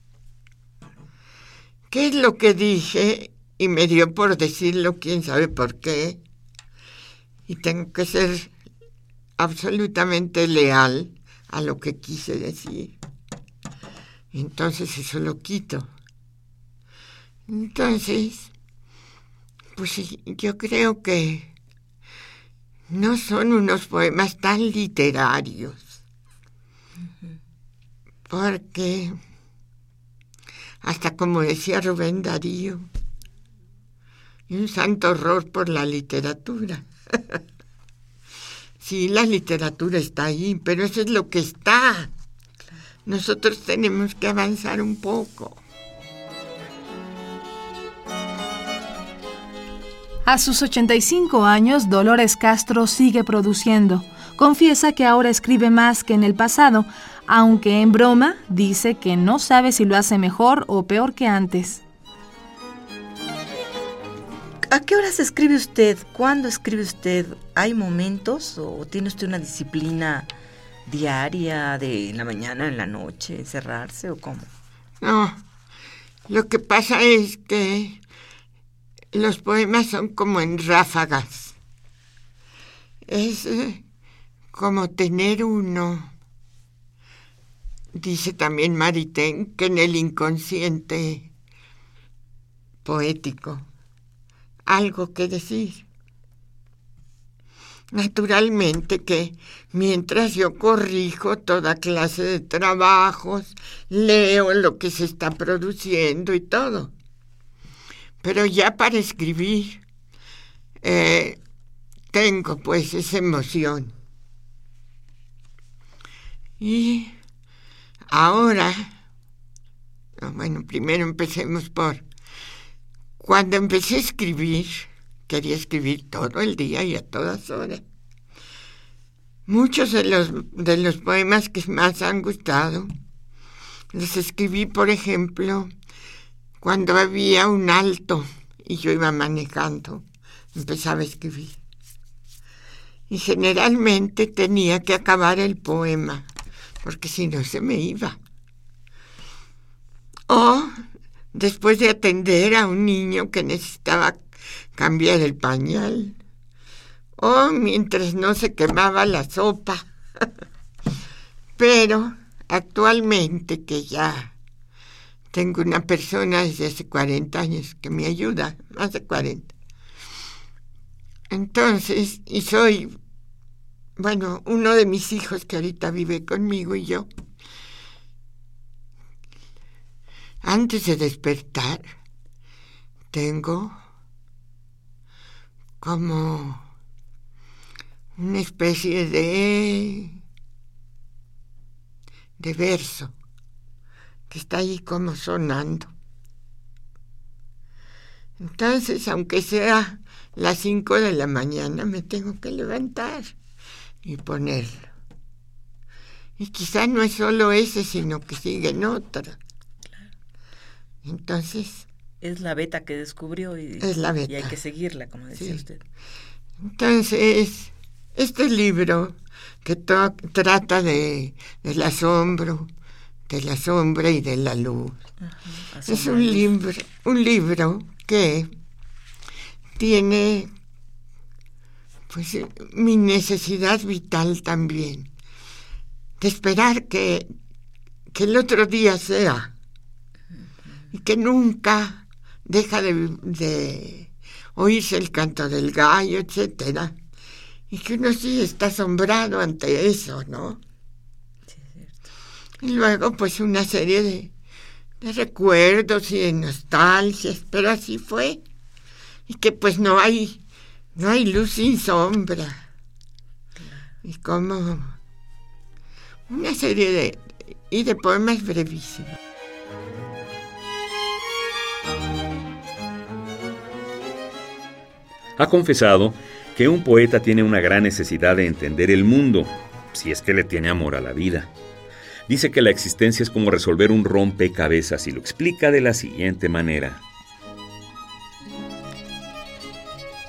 ¿Qué 1.88 2.08
es 2.08 2.14
lo 2.14 2.36
que 2.36 2.52
dije 2.52 3.32
y 3.58 3.68
me 3.68 3.88
dio 3.88 4.14
por 4.14 4.36
decirlo, 4.38 4.98
quién 5.00 5.22
sabe 5.24 5.48
por 5.48 5.80
qué? 5.80 6.20
Y 7.46 7.56
tengo 7.56 7.92
que 7.92 8.06
ser 8.06 8.50
absolutamente 9.36 10.46
leal 10.46 11.10
a 11.48 11.60
lo 11.60 11.78
que 11.78 11.96
quise 11.96 12.36
decir. 12.36 12.98
Entonces 14.32 14.96
eso 14.96 15.18
lo 15.18 15.40
quito. 15.40 15.88
Entonces, 17.48 18.52
pues 19.76 20.16
yo 20.24 20.58
creo 20.58 21.02
que 21.02 21.54
no 22.88 23.16
son 23.16 23.52
unos 23.52 23.86
poemas 23.86 24.38
tan 24.38 24.60
literarios. 24.60 26.02
Porque, 28.28 29.12
hasta 30.80 31.16
como 31.16 31.40
decía 31.40 31.80
Rubén 31.80 32.22
Darío, 32.22 32.78
un 34.50 34.68
santo 34.68 35.10
horror 35.10 35.50
por 35.50 35.68
la 35.68 35.84
literatura. 35.84 36.84
sí, 38.78 39.08
la 39.08 39.24
literatura 39.24 39.98
está 39.98 40.26
ahí, 40.26 40.54
pero 40.54 40.84
eso 40.84 41.00
es 41.00 41.10
lo 41.10 41.28
que 41.28 41.38
está. 41.38 42.10
Nosotros 43.04 43.60
tenemos 43.60 44.14
que 44.14 44.28
avanzar 44.28 44.80
un 44.82 44.96
poco. 44.96 45.56
A 50.24 50.36
sus 50.36 50.60
85 50.60 51.46
años, 51.46 51.88
Dolores 51.88 52.36
Castro 52.36 52.86
sigue 52.86 53.24
produciendo. 53.24 54.04
Confiesa 54.36 54.92
que 54.92 55.06
ahora 55.06 55.30
escribe 55.30 55.70
más 55.70 56.04
que 56.04 56.12
en 56.12 56.22
el 56.22 56.34
pasado, 56.34 56.84
aunque 57.26 57.80
en 57.80 57.92
broma 57.92 58.36
dice 58.50 58.94
que 58.94 59.16
no 59.16 59.38
sabe 59.38 59.72
si 59.72 59.86
lo 59.86 59.96
hace 59.96 60.18
mejor 60.18 60.64
o 60.66 60.82
peor 60.82 61.14
que 61.14 61.26
antes. 61.26 61.80
¿A 64.70 64.80
qué 64.80 64.96
horas 64.96 65.18
escribe 65.18 65.56
usted? 65.56 65.96
¿Cuándo 66.12 66.46
escribe 66.46 66.82
usted? 66.82 67.26
¿Hay 67.54 67.72
momentos 67.72 68.58
o 68.58 68.84
tiene 68.84 69.08
usted 69.08 69.26
una 69.26 69.38
disciplina 69.38 70.28
diaria 70.90 71.78
de 71.78 72.12
la 72.14 72.26
mañana, 72.26 72.68
en 72.68 72.76
la 72.76 72.86
noche, 72.86 73.36
encerrarse 73.36 74.10
o 74.10 74.16
cómo? 74.16 74.42
No, 75.00 75.34
lo 76.28 76.48
que 76.48 76.58
pasa 76.58 77.00
es 77.00 77.38
que 77.38 77.98
los 79.12 79.38
poemas 79.38 79.86
son 79.86 80.08
como 80.08 80.38
en 80.42 80.58
ráfagas. 80.58 81.54
Es 83.06 83.46
eh, 83.46 83.84
como 84.50 84.90
tener 84.90 85.44
uno, 85.44 86.12
dice 87.94 88.34
también 88.34 88.76
Maritain, 88.76 89.54
que 89.54 89.66
en 89.66 89.78
el 89.78 89.96
inconsciente 89.96 91.32
poético, 92.82 93.62
algo 94.68 95.12
que 95.14 95.28
decir. 95.28 95.86
Naturalmente 97.90 98.98
que 99.02 99.34
mientras 99.72 100.34
yo 100.34 100.58
corrijo 100.58 101.38
toda 101.38 101.74
clase 101.74 102.22
de 102.22 102.40
trabajos, 102.40 103.54
leo 103.88 104.52
lo 104.52 104.78
que 104.78 104.90
se 104.90 105.04
está 105.04 105.30
produciendo 105.30 106.34
y 106.34 106.40
todo. 106.40 106.92
Pero 108.20 108.44
ya 108.44 108.76
para 108.76 108.98
escribir 108.98 109.80
eh, 110.82 111.38
tengo 112.10 112.58
pues 112.58 112.92
esa 112.92 113.18
emoción. 113.18 113.92
Y 116.60 117.14
ahora, 118.08 118.74
bueno, 120.34 120.66
primero 120.66 121.04
empecemos 121.04 121.70
por, 121.70 122.02
cuando 123.28 123.58
empecé 123.58 123.96
a 123.96 123.98
escribir, 123.98 124.66
quería 125.26 125.54
escribir 125.54 126.08
todo 126.08 126.40
el 126.40 126.56
día 126.56 126.82
y 126.82 126.96
a 126.96 127.02
todas 127.02 127.50
horas. 127.50 127.82
Muchos 129.44 129.92
de 129.92 130.04
los, 130.04 130.30
de 130.52 130.78
los 130.78 130.96
poemas 130.96 131.50
que 131.50 131.62
más 131.70 132.00
han 132.00 132.22
gustado 132.22 132.88
los 133.92 134.16
escribí, 134.16 134.64
por 134.64 134.88
ejemplo, 134.88 135.68
cuando 136.58 136.96
había 136.96 137.48
un 137.48 137.68
alto 137.68 138.24
y 138.64 138.78
yo 138.78 138.92
iba 138.92 139.12
manejando, 139.12 140.02
empezaba 140.54 141.02
a 141.02 141.04
escribir. 141.04 141.50
Y 143.10 143.18
generalmente 143.18 144.26
tenía 144.26 144.80
que 144.80 144.94
acabar 144.94 145.38
el 145.38 145.58
poema, 145.58 146.24
porque 146.82 147.08
si 147.08 147.26
no 147.26 147.44
se 147.44 147.60
me 147.60 147.74
iba. 147.74 148.18
O 150.28 150.66
después 151.38 151.78
de 151.78 151.90
atender 151.90 152.56
a 152.56 152.66
un 152.66 152.84
niño 152.84 153.30
que 153.30 153.44
necesitaba 153.44 154.16
cambiar 154.74 155.20
el 155.20 155.36
pañal. 155.36 156.16
O 157.16 157.50
mientras 157.50 158.14
no 158.14 158.34
se 158.34 158.54
quemaba 158.54 159.06
la 159.06 159.28
sopa. 159.28 159.86
Pero 161.56 162.16
actualmente 162.48 163.64
que 163.64 163.84
ya 163.84 164.34
tengo 165.30 165.62
una 165.62 165.86
persona 165.86 166.42
desde 166.42 166.66
hace 166.66 166.88
40 166.88 167.38
años 167.38 167.76
que 167.80 167.90
me 167.90 168.06
ayuda, 168.06 168.56
más 168.70 168.92
de 168.92 169.04
40. 169.04 169.54
Entonces, 171.30 172.22
y 172.24 172.40
soy, 172.40 172.98
bueno, 173.96 174.42
uno 174.46 174.74
de 174.74 174.86
mis 174.86 175.12
hijos 175.12 175.44
que 175.44 175.56
ahorita 175.56 175.90
vive 175.90 176.24
conmigo 176.24 176.74
y 176.74 176.84
yo, 176.84 177.06
antes 180.42 180.86
de 180.86 180.96
despertar, 180.96 181.82
tengo 183.10 183.76
como 185.80 186.62
una 188.16 188.40
especie 188.40 189.08
de, 189.08 190.22
de 192.38 192.54
verso 192.54 193.12
que 194.28 194.38
está 194.38 194.58
ahí 194.58 194.80
como 194.80 195.16
sonando. 195.16 195.86
Entonces, 198.40 199.08
aunque 199.08 199.42
sea 199.42 200.00
las 200.34 200.58
cinco 200.58 200.94
de 200.94 201.12
la 201.12 201.26
mañana, 201.26 201.84
me 201.84 202.02
tengo 202.02 202.40
que 202.40 202.50
levantar 202.50 203.24
y 204.02 204.16
ponerlo. 204.16 204.88
Y 206.38 206.48
quizá 206.48 206.86
no 206.86 207.02
es 207.02 207.14
solo 207.14 207.50
ese, 207.50 207.82
sino 207.82 208.20
que 208.20 208.36
sigue 208.36 208.68
en 208.68 208.84
otra. 208.84 209.38
Entonces... 211.08 211.86
Es 212.20 212.40
la 212.40 212.54
beta 212.54 212.84
que 212.84 212.96
descubrió 212.96 213.56
y, 213.56 213.78
es 213.80 213.96
la 213.96 214.12
beta. 214.12 214.32
y 214.32 214.36
hay 214.36 214.42
que 214.42 214.56
seguirla, 214.56 215.06
como 215.06 215.26
decía 215.26 215.54
usted. 215.54 215.80
Entonces, 216.60 217.70
este 218.16 218.48
libro 218.50 219.14
que 219.62 219.76
trata 219.76 220.82
de, 220.82 221.34
del 221.62 221.82
asombro, 221.82 222.66
de 223.28 223.42
la 223.42 223.56
sombra 223.56 224.10
y 224.10 224.20
de 224.20 224.36
la 224.36 224.54
luz. 224.54 224.90
es 225.86 226.06
un 226.06 226.24
libro, 226.24 226.72
un 227.04 227.22
libro 227.22 227.78
que 228.06 228.48
tiene 229.76 230.48
pues 232.12 232.36
mi 232.72 232.96
necesidad 232.96 233.80
vital 233.80 234.42
también 234.42 235.10
de 236.20 236.28
esperar 236.28 236.88
que, 236.88 237.26
que 238.12 238.24
el 238.24 238.36
otro 238.36 238.66
día 238.66 238.96
sea 238.96 239.54
y 240.92 240.98
que 240.98 241.16
nunca 241.16 242.06
deja 242.44 242.82
de, 242.82 243.16
de 243.22 244.10
oírse 244.54 244.96
el 244.96 245.10
canto 245.10 245.48
del 245.48 245.72
gallo, 245.72 246.18
etcétera, 246.18 246.92
y 247.70 247.78
que 247.78 247.94
uno 247.94 248.12
sí 248.12 248.40
está 248.40 248.66
asombrado 248.66 249.40
ante 249.40 249.86
eso, 249.86 250.24
¿no? 250.26 250.60
Y 252.60 252.72
luego 252.72 253.12
pues 253.12 253.40
una 253.40 253.64
serie 253.64 254.02
de, 254.02 255.12
recuerdos 255.12 256.10
y 256.10 256.18
de 256.18 256.32
nostalgias, 256.32 257.42
pero 257.50 257.70
así 257.70 257.98
fue. 257.98 258.42
Y 259.28 259.34
que 259.34 259.52
pues 259.52 259.78
no 259.78 259.98
hay, 259.98 260.44
no 260.94 261.08
hay 261.08 261.24
luz 261.26 261.52
sin 261.52 261.78
sombra. 261.78 262.74
Y 264.02 264.14
como 264.14 264.98
una 266.30 266.54
serie 266.54 266.90
de, 266.90 267.18
y 267.70 267.84
de 267.84 267.94
poemas 267.94 268.44
brevísimos. 268.44 269.27
Ha 275.38 275.48
confesado 275.48 276.12
que 276.56 276.68
un 276.68 276.82
poeta 276.82 277.20
tiene 277.20 277.44
una 277.44 277.60
gran 277.60 277.84
necesidad 277.84 278.36
de 278.36 278.46
entender 278.46 278.90
el 278.90 279.04
mundo, 279.04 279.46
si 279.92 280.10
es 280.10 280.20
que 280.20 280.34
le 280.34 280.44
tiene 280.44 280.68
amor 280.68 280.96
a 280.96 281.00
la 281.00 281.12
vida. 281.12 281.48
Dice 282.28 282.50
que 282.50 282.60
la 282.60 282.70
existencia 282.70 283.22
es 283.22 283.30
como 283.30 283.50
resolver 283.50 283.90
un 283.90 284.04
rompecabezas 284.04 285.06
y 285.06 285.12
lo 285.12 285.20
explica 285.20 285.70
de 285.70 285.80
la 285.80 285.94
siguiente 285.94 286.48
manera. 286.48 287.00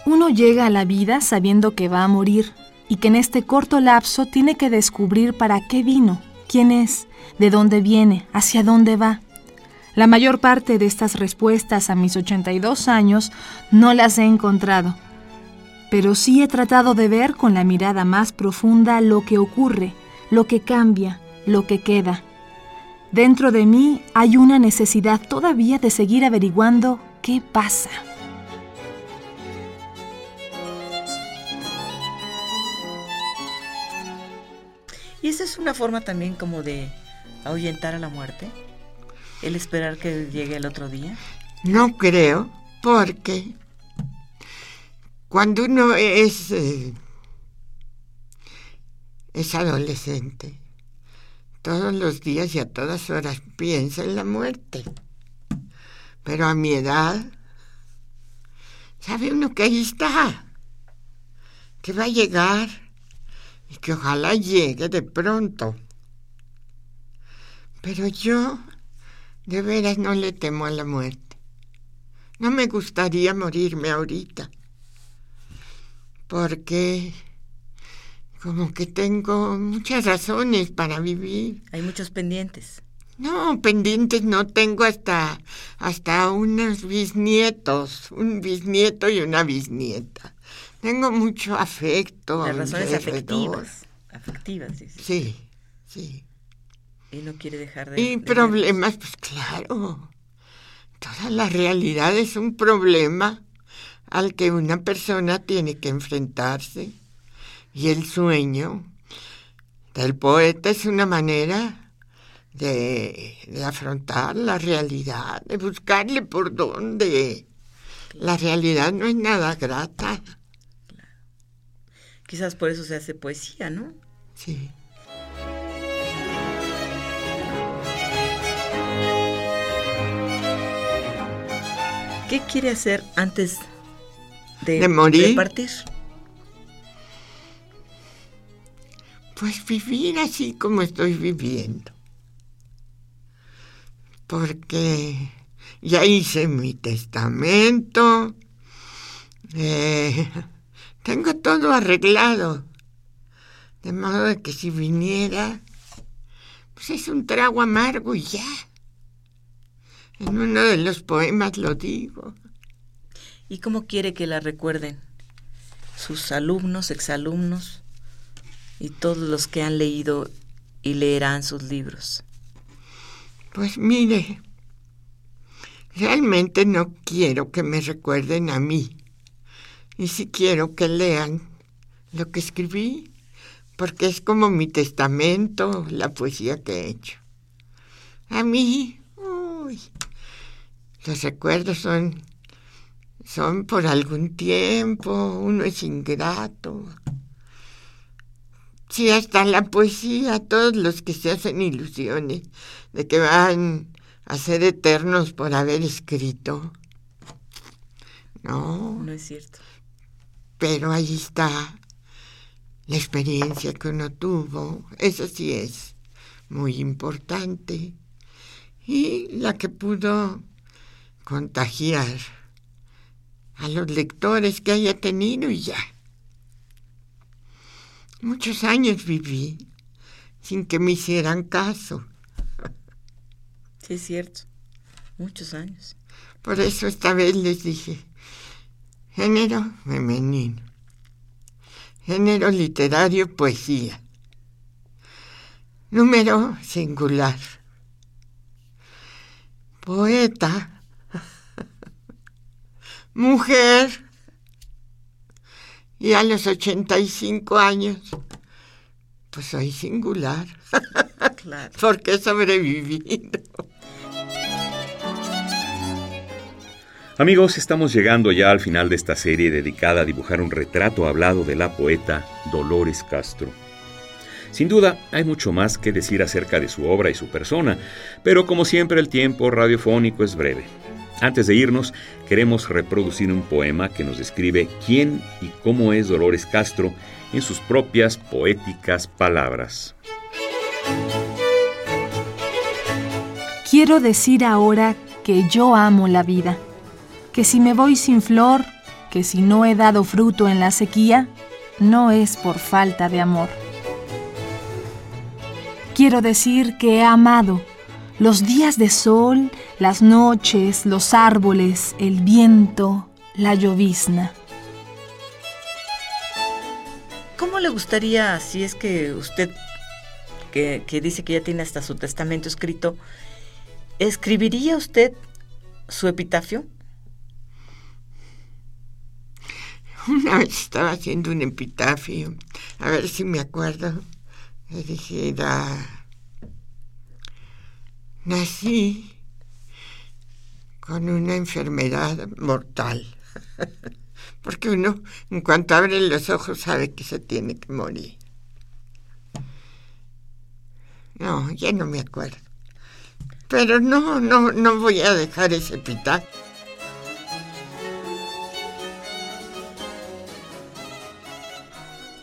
Uno 0.06 0.30
llega 0.30 0.67
a 0.67 0.69
la 0.69 0.86
vida 0.86 1.22
sabiendo 1.22 1.72
que 1.72 1.88
va 1.88 2.04
a 2.04 2.08
morir 2.08 2.54
y 2.88 2.98
que 2.98 3.10
en 3.10 3.15
este 3.15 3.43
corto 3.43 3.80
lapso 3.80 4.26
tiene 4.26 4.56
que 4.56 4.69
descubrir 4.69 5.34
para 5.34 5.60
qué 5.67 5.84
vino, 5.84 6.22
quién 6.48 6.72
es, 6.72 7.08
de 7.38 7.50
dónde 7.50 7.82
viene, 7.82 8.28
hacia 8.34 8.63
dónde 8.63 8.95
va. 8.95 9.22
La 10.00 10.08
mayor 10.08 10.40
parte 10.40 10.78
de 10.78 10.86
estas 10.86 11.16
respuestas 11.16 11.90
a 11.90 11.96
mis 11.96 12.16
82 12.16 12.88
años 12.88 13.34
no 13.70 13.94
las 13.94 14.18
he 14.18 14.24
encontrado, 14.24 14.96
pero 15.92 16.16
sí 16.16 16.42
he 16.42 16.48
tratado 16.48 16.96
de 16.96 17.10
ver 17.10 17.36
con 17.36 17.54
la 17.54 17.66
mirada 17.66 18.06
más 18.06 18.32
profunda 18.32 19.02
lo 19.02 19.26
que 19.26 19.38
ocurre, 19.38 19.92
lo 20.32 20.46
que 20.46 20.62
cambia, 20.62 21.20
lo 21.46 21.68
que 21.68 21.82
queda. 21.82 22.24
Dentro 23.12 23.52
de 23.52 23.66
mí 23.66 24.02
hay 24.14 24.38
una 24.38 24.58
necesidad 24.58 25.20
todavía 25.20 25.80
de 25.80 25.90
seguir 25.90 26.24
averiguando 26.24 27.02
qué 27.22 27.42
pasa. 27.42 27.90
Y 35.22 35.28
esa 35.28 35.44
es 35.44 35.58
una 35.58 35.74
forma 35.74 36.00
también 36.00 36.36
como 36.36 36.64
de 36.64 36.90
ahuyentar 37.44 37.96
a 37.96 38.00
la 38.00 38.08
muerte, 38.08 38.50
el 39.41 39.56
esperar 39.56 39.97
que 39.97 40.30
llegue 40.32 40.58
el 40.58 40.65
otro 40.65 40.89
día. 40.89 41.17
No 41.63 41.97
creo, 41.97 42.52
porque 42.82 43.56
cuando 45.28 45.65
uno 45.65 45.93
es, 45.95 46.52
eh, 46.52 46.93
es 49.34 49.56
adolescente, 49.56 50.60
todos 51.62 51.93
los 51.93 52.21
días 52.21 52.56
y 52.56 52.60
a 52.60 52.71
todas 52.71 53.10
horas 53.10 53.41
piensa 53.58 54.04
en 54.04 54.15
la 54.15 54.23
muerte. 54.23 54.84
Pero 56.23 56.47
a 56.47 56.56
mi 56.56 56.73
edad, 56.73 57.25
sabe 58.99 59.32
uno 59.32 59.54
que 59.54 59.63
ahí 59.63 59.82
está, 59.82 60.45
que 61.82 61.93
va 61.93 62.06
a 62.06 62.10
llegar 62.10 62.69
y 63.69 63.78
que 63.78 63.93
ojalá 63.93 64.34
llegue 64.34 64.89
de 64.89 65.02
pronto. 65.02 65.75
Pero 67.82 68.08
yo 68.08 68.60
de 69.50 69.64
veras 69.64 69.98
no 69.98 70.14
le 70.14 70.32
temo 70.32 70.66
a 70.66 70.72
la 70.72 70.86
muerte. 70.86 71.38
No 72.38 72.52
me 72.52 72.68
gustaría 72.68 73.34
morirme 73.34 73.90
ahorita, 73.90 74.50
porque 76.28 77.12
como 78.42 78.74
que 78.74 78.86
tengo 78.86 79.58
muchas 79.58 80.06
razones 80.06 80.70
para 80.70 81.00
vivir. 81.00 81.64
Hay 81.72 81.82
muchos 81.82 82.12
pendientes. 82.12 82.84
No, 83.18 83.60
pendientes 83.62 84.24
no 84.24 84.48
tengo 84.48 84.86
hasta 84.86 85.40
hasta 85.80 86.32
unos 86.32 86.88
bisnietos, 86.88 88.12
un 88.12 88.40
bisnieto 88.42 89.10
y 89.10 89.20
una 89.20 89.44
bisnieta. 89.44 90.36
Tengo 90.80 91.12
mucho 91.12 91.56
afecto. 91.56 92.46
Las 92.46 92.56
razones 92.56 92.94
afectivas. 92.94 93.86
Afectivas, 94.12 94.78
sí. 94.78 94.88
Sí, 94.90 95.36
sí. 95.86 96.29
Y 97.12 97.17
no 97.17 97.34
quiere 97.34 97.58
dejar 97.58 97.89
de... 97.89 98.02
Y 98.02 98.17
problemas, 98.17 98.98
pues 98.98 99.17
claro. 99.17 100.10
Toda 101.00 101.30
la 101.30 101.50
realidad 101.50 102.15
es 102.15 102.36
un 102.36 102.56
problema 102.56 103.41
al 104.10 104.36
que 104.36 104.52
una 104.52 104.84
persona 104.84 105.39
tiene 105.39 105.80
que 105.80 105.89
enfrentarse. 105.89 106.91
Y 107.74 107.89
el 107.89 108.06
sueño 108.06 108.84
del 109.93 110.15
poeta 110.15 110.69
es 110.69 110.86
una 110.86 111.06
manera 111.06 111.91
de, 112.54 113.38
de 113.48 113.63
afrontar 113.63 114.36
la 114.36 114.58
realidad, 114.58 115.41
de 115.43 115.58
buscarle 115.58 116.22
por 116.22 116.54
dónde. 116.54 117.48
La 118.13 118.38
realidad 118.38 118.91
no 118.91 119.06
es 119.06 119.15
nada 119.15 119.56
grata. 119.56 120.22
Quizás 122.28 122.56
por 122.56 122.69
eso 122.69 122.84
se 122.84 122.95
hace 122.95 123.15
poesía, 123.15 123.69
¿no? 123.69 123.93
Sí. 124.36 124.69
¿Qué 132.30 132.42
quiere 132.42 132.70
hacer 132.70 133.04
antes 133.15 133.58
de, 134.62 134.80
¿De 134.80 134.88
morir? 134.88 135.36
partir? 135.36 135.70
Pues 139.36 139.65
vivir 139.65 140.20
así 140.20 140.54
como 140.54 140.84
estoy 140.84 141.13
viviendo. 141.15 141.92
Porque 144.28 145.32
ya 145.82 146.06
hice 146.06 146.48
mi 146.48 146.76
testamento. 146.76 148.36
Eh, 149.56 150.30
tengo 151.04 151.36
todo 151.36 151.74
arreglado. 151.74 152.63
De 153.82 153.92
modo 153.92 154.39
que 154.44 154.54
si 154.54 154.70
viniera, 154.70 155.62
pues 156.76 156.92
es 156.92 157.08
un 157.08 157.26
trago 157.26 157.62
amargo 157.62 158.13
y 158.13 158.22
ya. 158.22 158.46
En 160.20 160.38
uno 160.38 160.62
de 160.64 160.78
los 160.78 161.02
poemas 161.02 161.58
lo 161.58 161.76
digo. 161.76 162.34
¿Y 163.48 163.60
cómo 163.60 163.88
quiere 163.88 164.14
que 164.14 164.28
la 164.28 164.40
recuerden? 164.40 165.00
Sus 165.96 166.32
alumnos, 166.32 166.92
exalumnos 166.92 167.84
y 168.80 168.90
todos 168.90 169.18
los 169.18 169.48
que 169.48 169.64
han 169.64 169.78
leído 169.78 170.30
y 170.82 170.94
leerán 170.94 171.44
sus 171.44 171.64
libros. 171.64 172.24
Pues 173.54 173.78
mire, 173.78 174.42
realmente 175.96 176.66
no 176.66 176.94
quiero 177.04 177.52
que 177.52 177.64
me 177.64 177.82
recuerden 177.82 178.50
a 178.50 178.60
mí. 178.60 178.98
Y 179.98 180.08
si 180.08 180.28
quiero 180.28 180.76
que 180.76 180.88
lean 180.88 181.42
lo 182.12 182.32
que 182.32 182.40
escribí, 182.40 183.12
porque 183.76 184.08
es 184.08 184.22
como 184.22 184.50
mi 184.50 184.68
testamento, 184.68 185.86
la 185.90 186.14
poesía 186.14 186.64
que 186.64 186.82
he 186.82 186.90
hecho. 186.90 187.18
A 188.30 188.44
mí, 188.44 189.00
uy, 189.18 189.82
los 191.06 191.22
recuerdos 191.24 191.80
son, 191.80 192.22
son 193.24 193.66
por 193.66 193.88
algún 193.88 194.36
tiempo, 194.36 195.40
uno 195.40 195.64
es 195.64 195.84
ingrato. 195.84 196.86
Sí, 198.90 199.10
hasta 199.12 199.46
la 199.46 199.64
poesía, 199.64 200.40
todos 200.40 200.76
los 200.76 201.02
que 201.02 201.14
se 201.14 201.32
hacen 201.32 201.62
ilusiones 201.62 202.42
de 202.92 203.08
que 203.08 203.20
van 203.20 203.88
a 204.26 204.38
ser 204.38 204.64
eternos 204.64 205.34
por 205.34 205.54
haber 205.54 205.84
escrito. 205.84 206.74
No. 208.42 209.02
No 209.04 209.12
es 209.12 209.28
cierto. 209.28 209.60
Pero 210.58 210.92
ahí 210.92 211.16
está 211.16 211.50
la 212.88 212.98
experiencia 212.98 213.74
que 213.74 213.90
uno 213.90 214.12
tuvo. 214.12 214.86
Eso 214.98 215.28
sí 215.28 215.54
es 215.54 215.96
muy 216.50 216.78
importante. 216.78 217.94
Y 218.86 219.28
la 219.38 219.54
que 219.54 219.70
pudo 219.70 220.42
contagiar 221.30 222.18
a 223.58 223.70
los 223.70 223.92
lectores 223.92 224.62
que 224.62 224.72
haya 224.72 225.00
tenido 225.00 225.52
y 225.52 225.62
ya. 225.62 225.78
Muchos 228.22 228.63
años 228.63 229.06
viví 229.06 229.68
sin 230.42 230.65
que 230.65 230.80
me 230.80 230.94
hicieran 230.94 231.44
caso. 231.44 232.04
Sí, 233.86 233.94
es 233.94 234.02
cierto. 234.02 234.42
Muchos 235.20 235.54
años. 235.54 235.96
Por 236.42 236.60
eso 236.60 236.88
esta 236.88 237.13
vez 237.13 237.36
les 237.36 237.62
dije, 237.62 238.04
género 239.12 239.72
femenino, 239.84 240.63
género 242.06 242.50
literario, 242.50 243.36
poesía, 243.36 244.02
número 245.92 246.58
singular, 246.63 247.38
poeta, 249.82 250.79
mujer, 253.20 253.90
y 256.00 256.14
a 256.14 256.24
los 256.24 256.48
85 256.48 257.60
años, 257.60 257.98
pues 259.30 259.46
soy 259.46 259.72
singular, 259.74 260.48
Claro. 261.36 261.72
porque 261.82 262.14
he 262.14 262.18
sobrevivido. 262.18 263.42
Amigos, 267.18 267.58
estamos 267.58 267.92
llegando 267.92 268.32
ya 268.32 268.50
al 268.52 268.62
final 268.62 268.88
de 268.88 268.96
esta 268.96 269.18
serie 269.18 269.52
dedicada 269.52 270.02
a 270.02 270.06
dibujar 270.06 270.42
un 270.42 270.50
retrato 270.52 271.06
hablado 271.06 271.44
de 271.44 271.58
la 271.58 271.76
poeta 271.76 272.26
Dolores 272.54 273.04
Castro. 273.04 273.50
Sin 274.52 274.70
duda, 274.70 274.98
hay 275.12 275.26
mucho 275.26 275.52
más 275.52 275.78
que 275.78 275.92
decir 275.92 276.24
acerca 276.24 276.62
de 276.62 276.70
su 276.70 276.86
obra 276.90 277.10
y 277.10 277.16
su 277.16 277.28
persona, 277.28 277.78
pero 278.24 278.46
como 278.46 278.64
siempre 278.64 279.02
el 279.02 279.10
tiempo 279.10 279.52
radiofónico 279.52 280.24
es 280.24 280.36
breve. 280.36 280.64
Antes 281.22 281.48
de 281.48 281.56
irnos, 281.56 281.94
queremos 282.28 282.70
reproducir 282.70 283.32
un 283.32 283.42
poema 283.42 283.90
que 283.90 284.06
nos 284.06 284.18
describe 284.18 284.70
quién 284.86 285.22
y 285.42 285.48
cómo 285.64 285.92
es 285.92 286.08
Dolores 286.08 286.46
Castro 286.46 286.94
en 287.34 287.42
sus 287.42 287.60
propias 287.60 288.18
poéticas 288.18 289.08
palabras. 289.08 289.96
Quiero 293.70 294.00
decir 294.00 294.46
ahora 294.46 294.96
que 295.24 295.48
yo 295.50 295.76
amo 295.76 296.08
la 296.08 296.24
vida, 296.24 296.58
que 297.34 297.44
si 297.44 297.60
me 297.60 297.74
voy 297.74 297.96
sin 297.96 298.22
flor, 298.22 298.64
que 299.12 299.24
si 299.24 299.42
no 299.42 299.66
he 299.66 299.76
dado 299.76 300.04
fruto 300.04 300.48
en 300.48 300.60
la 300.60 300.72
sequía, 300.72 301.28
no 301.80 302.12
es 302.12 302.38
por 302.38 302.60
falta 302.60 303.10
de 303.10 303.20
amor. 303.20 303.50
Quiero 305.96 306.22
decir 306.22 306.78
que 306.78 306.98
he 306.98 307.04
amado 307.04 307.62
los 308.20 308.46
días 308.46 308.78
de 308.78 308.90
sol, 308.90 309.52
las 309.80 310.02
noches, 310.02 310.86
los 310.86 311.13
árboles, 311.13 311.96
el 312.00 312.22
viento, 312.22 313.10
la 313.36 313.56
llovizna. 313.56 314.34
¿Cómo 317.38 317.60
le 317.60 317.70
gustaría, 317.70 318.39
si 318.42 318.63
es 318.63 318.76
que 318.76 319.13
usted, 319.13 319.50
que, 320.52 320.84
dice 321.02 321.24
que 321.24 321.34
ya 321.34 321.42
tiene 321.42 321.63
hasta 321.63 321.82
su 321.82 321.96
testamento 321.96 322.50
escrito, 322.50 322.98
escribiría 324.00 324.76
usted 324.76 325.13
su 325.88 326.10
epitafio? 326.10 326.65
Una 330.10 330.39
vez 330.39 330.62
estaba 330.62 330.92
haciendo 330.92 331.32
un 331.32 331.42
epitafio, 331.42 332.36
a 332.80 332.89
ver 332.89 333.08
si 333.08 333.24
me 333.24 333.39
acuerdo. 333.39 334.02
Le 334.70 334.84
dije, 334.84 335.34
nací 338.26 339.19
con 340.89 341.08
una 341.08 341.36
enfermedad 341.36 342.28
mortal. 342.38 343.06
porque 344.41 344.71
uno 344.71 344.99
en 345.30 345.41
cuanto 345.41 345.75
abre 345.75 346.02
los 346.02 346.32
ojos 346.32 346.62
sabe 346.62 346.91
que 346.93 347.04
se 347.04 347.19
tiene 347.19 347.60
que 347.60 347.71
morir. 347.71 348.17
No, 351.19 351.52
ya 351.52 351.71
no 351.73 351.86
me 351.86 351.99
acuerdo. 351.99 352.38
Pero 353.47 353.80
no, 353.80 354.19
no, 354.19 354.52
no 354.52 354.80
voy 354.80 355.02
a 355.02 355.13
dejar 355.13 355.54
ese 355.54 355.78
pital. 355.78 356.23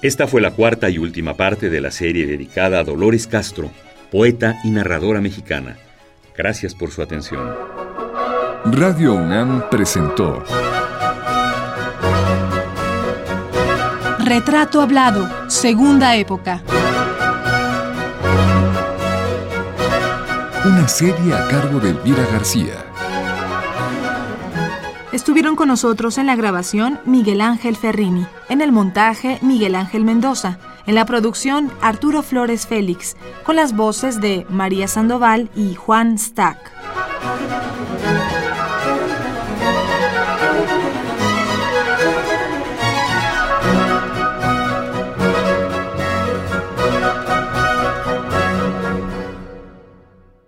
Esta 0.03 0.27
fue 0.27 0.41
la 0.41 0.51
cuarta 0.53 0.91
y 0.91 0.99
última 0.99 1.37
parte 1.37 1.71
de 1.71 1.81
la 1.81 1.93
serie 1.93 2.27
dedicada 2.27 2.81
a 2.81 2.85
Dolores 2.85 3.29
Castro, 3.29 3.71
poeta 4.11 4.59
y 4.65 4.71
narradora 4.71 5.21
mexicana. 5.21 5.79
Gracias 6.37 6.75
por 6.75 6.91
su 6.91 7.03
atención. 7.03 7.86
Radio 8.65 9.15
UNAM 9.15 9.69
presentó 9.71 10.43
Retrato 14.19 14.81
Hablado, 14.81 15.29
Segunda 15.49 16.17
Época. 16.17 16.63
Una 20.65 20.89
serie 20.89 21.35
a 21.35 21.47
cargo 21.49 21.79
de 21.79 21.91
Elvira 21.91 22.25
García. 22.33 22.85
Estuvieron 25.13 25.55
con 25.55 25.69
nosotros 25.69 26.19
en 26.19 26.27
la 26.27 26.35
grabación 26.35 26.99
Miguel 27.05 27.41
Ángel 27.41 27.77
Ferrini, 27.77 28.27
en 28.49 28.61
el 28.61 28.73
montaje 28.73 29.39
Miguel 29.43 29.77
Ángel 29.77 30.05
Mendoza, 30.05 30.59
en 30.87 30.97
la 30.97 31.07
producción 31.07 31.71
Arturo 31.81 32.23
Flores 32.23 32.67
Félix, 32.67 33.17
con 33.45 33.57
las 33.57 33.75
voces 33.77 34.21
de 34.21 34.45
María 34.49 34.89
Sandoval 34.89 35.51
y 35.55 35.75
Juan 35.75 36.19
Stack. 36.19 36.73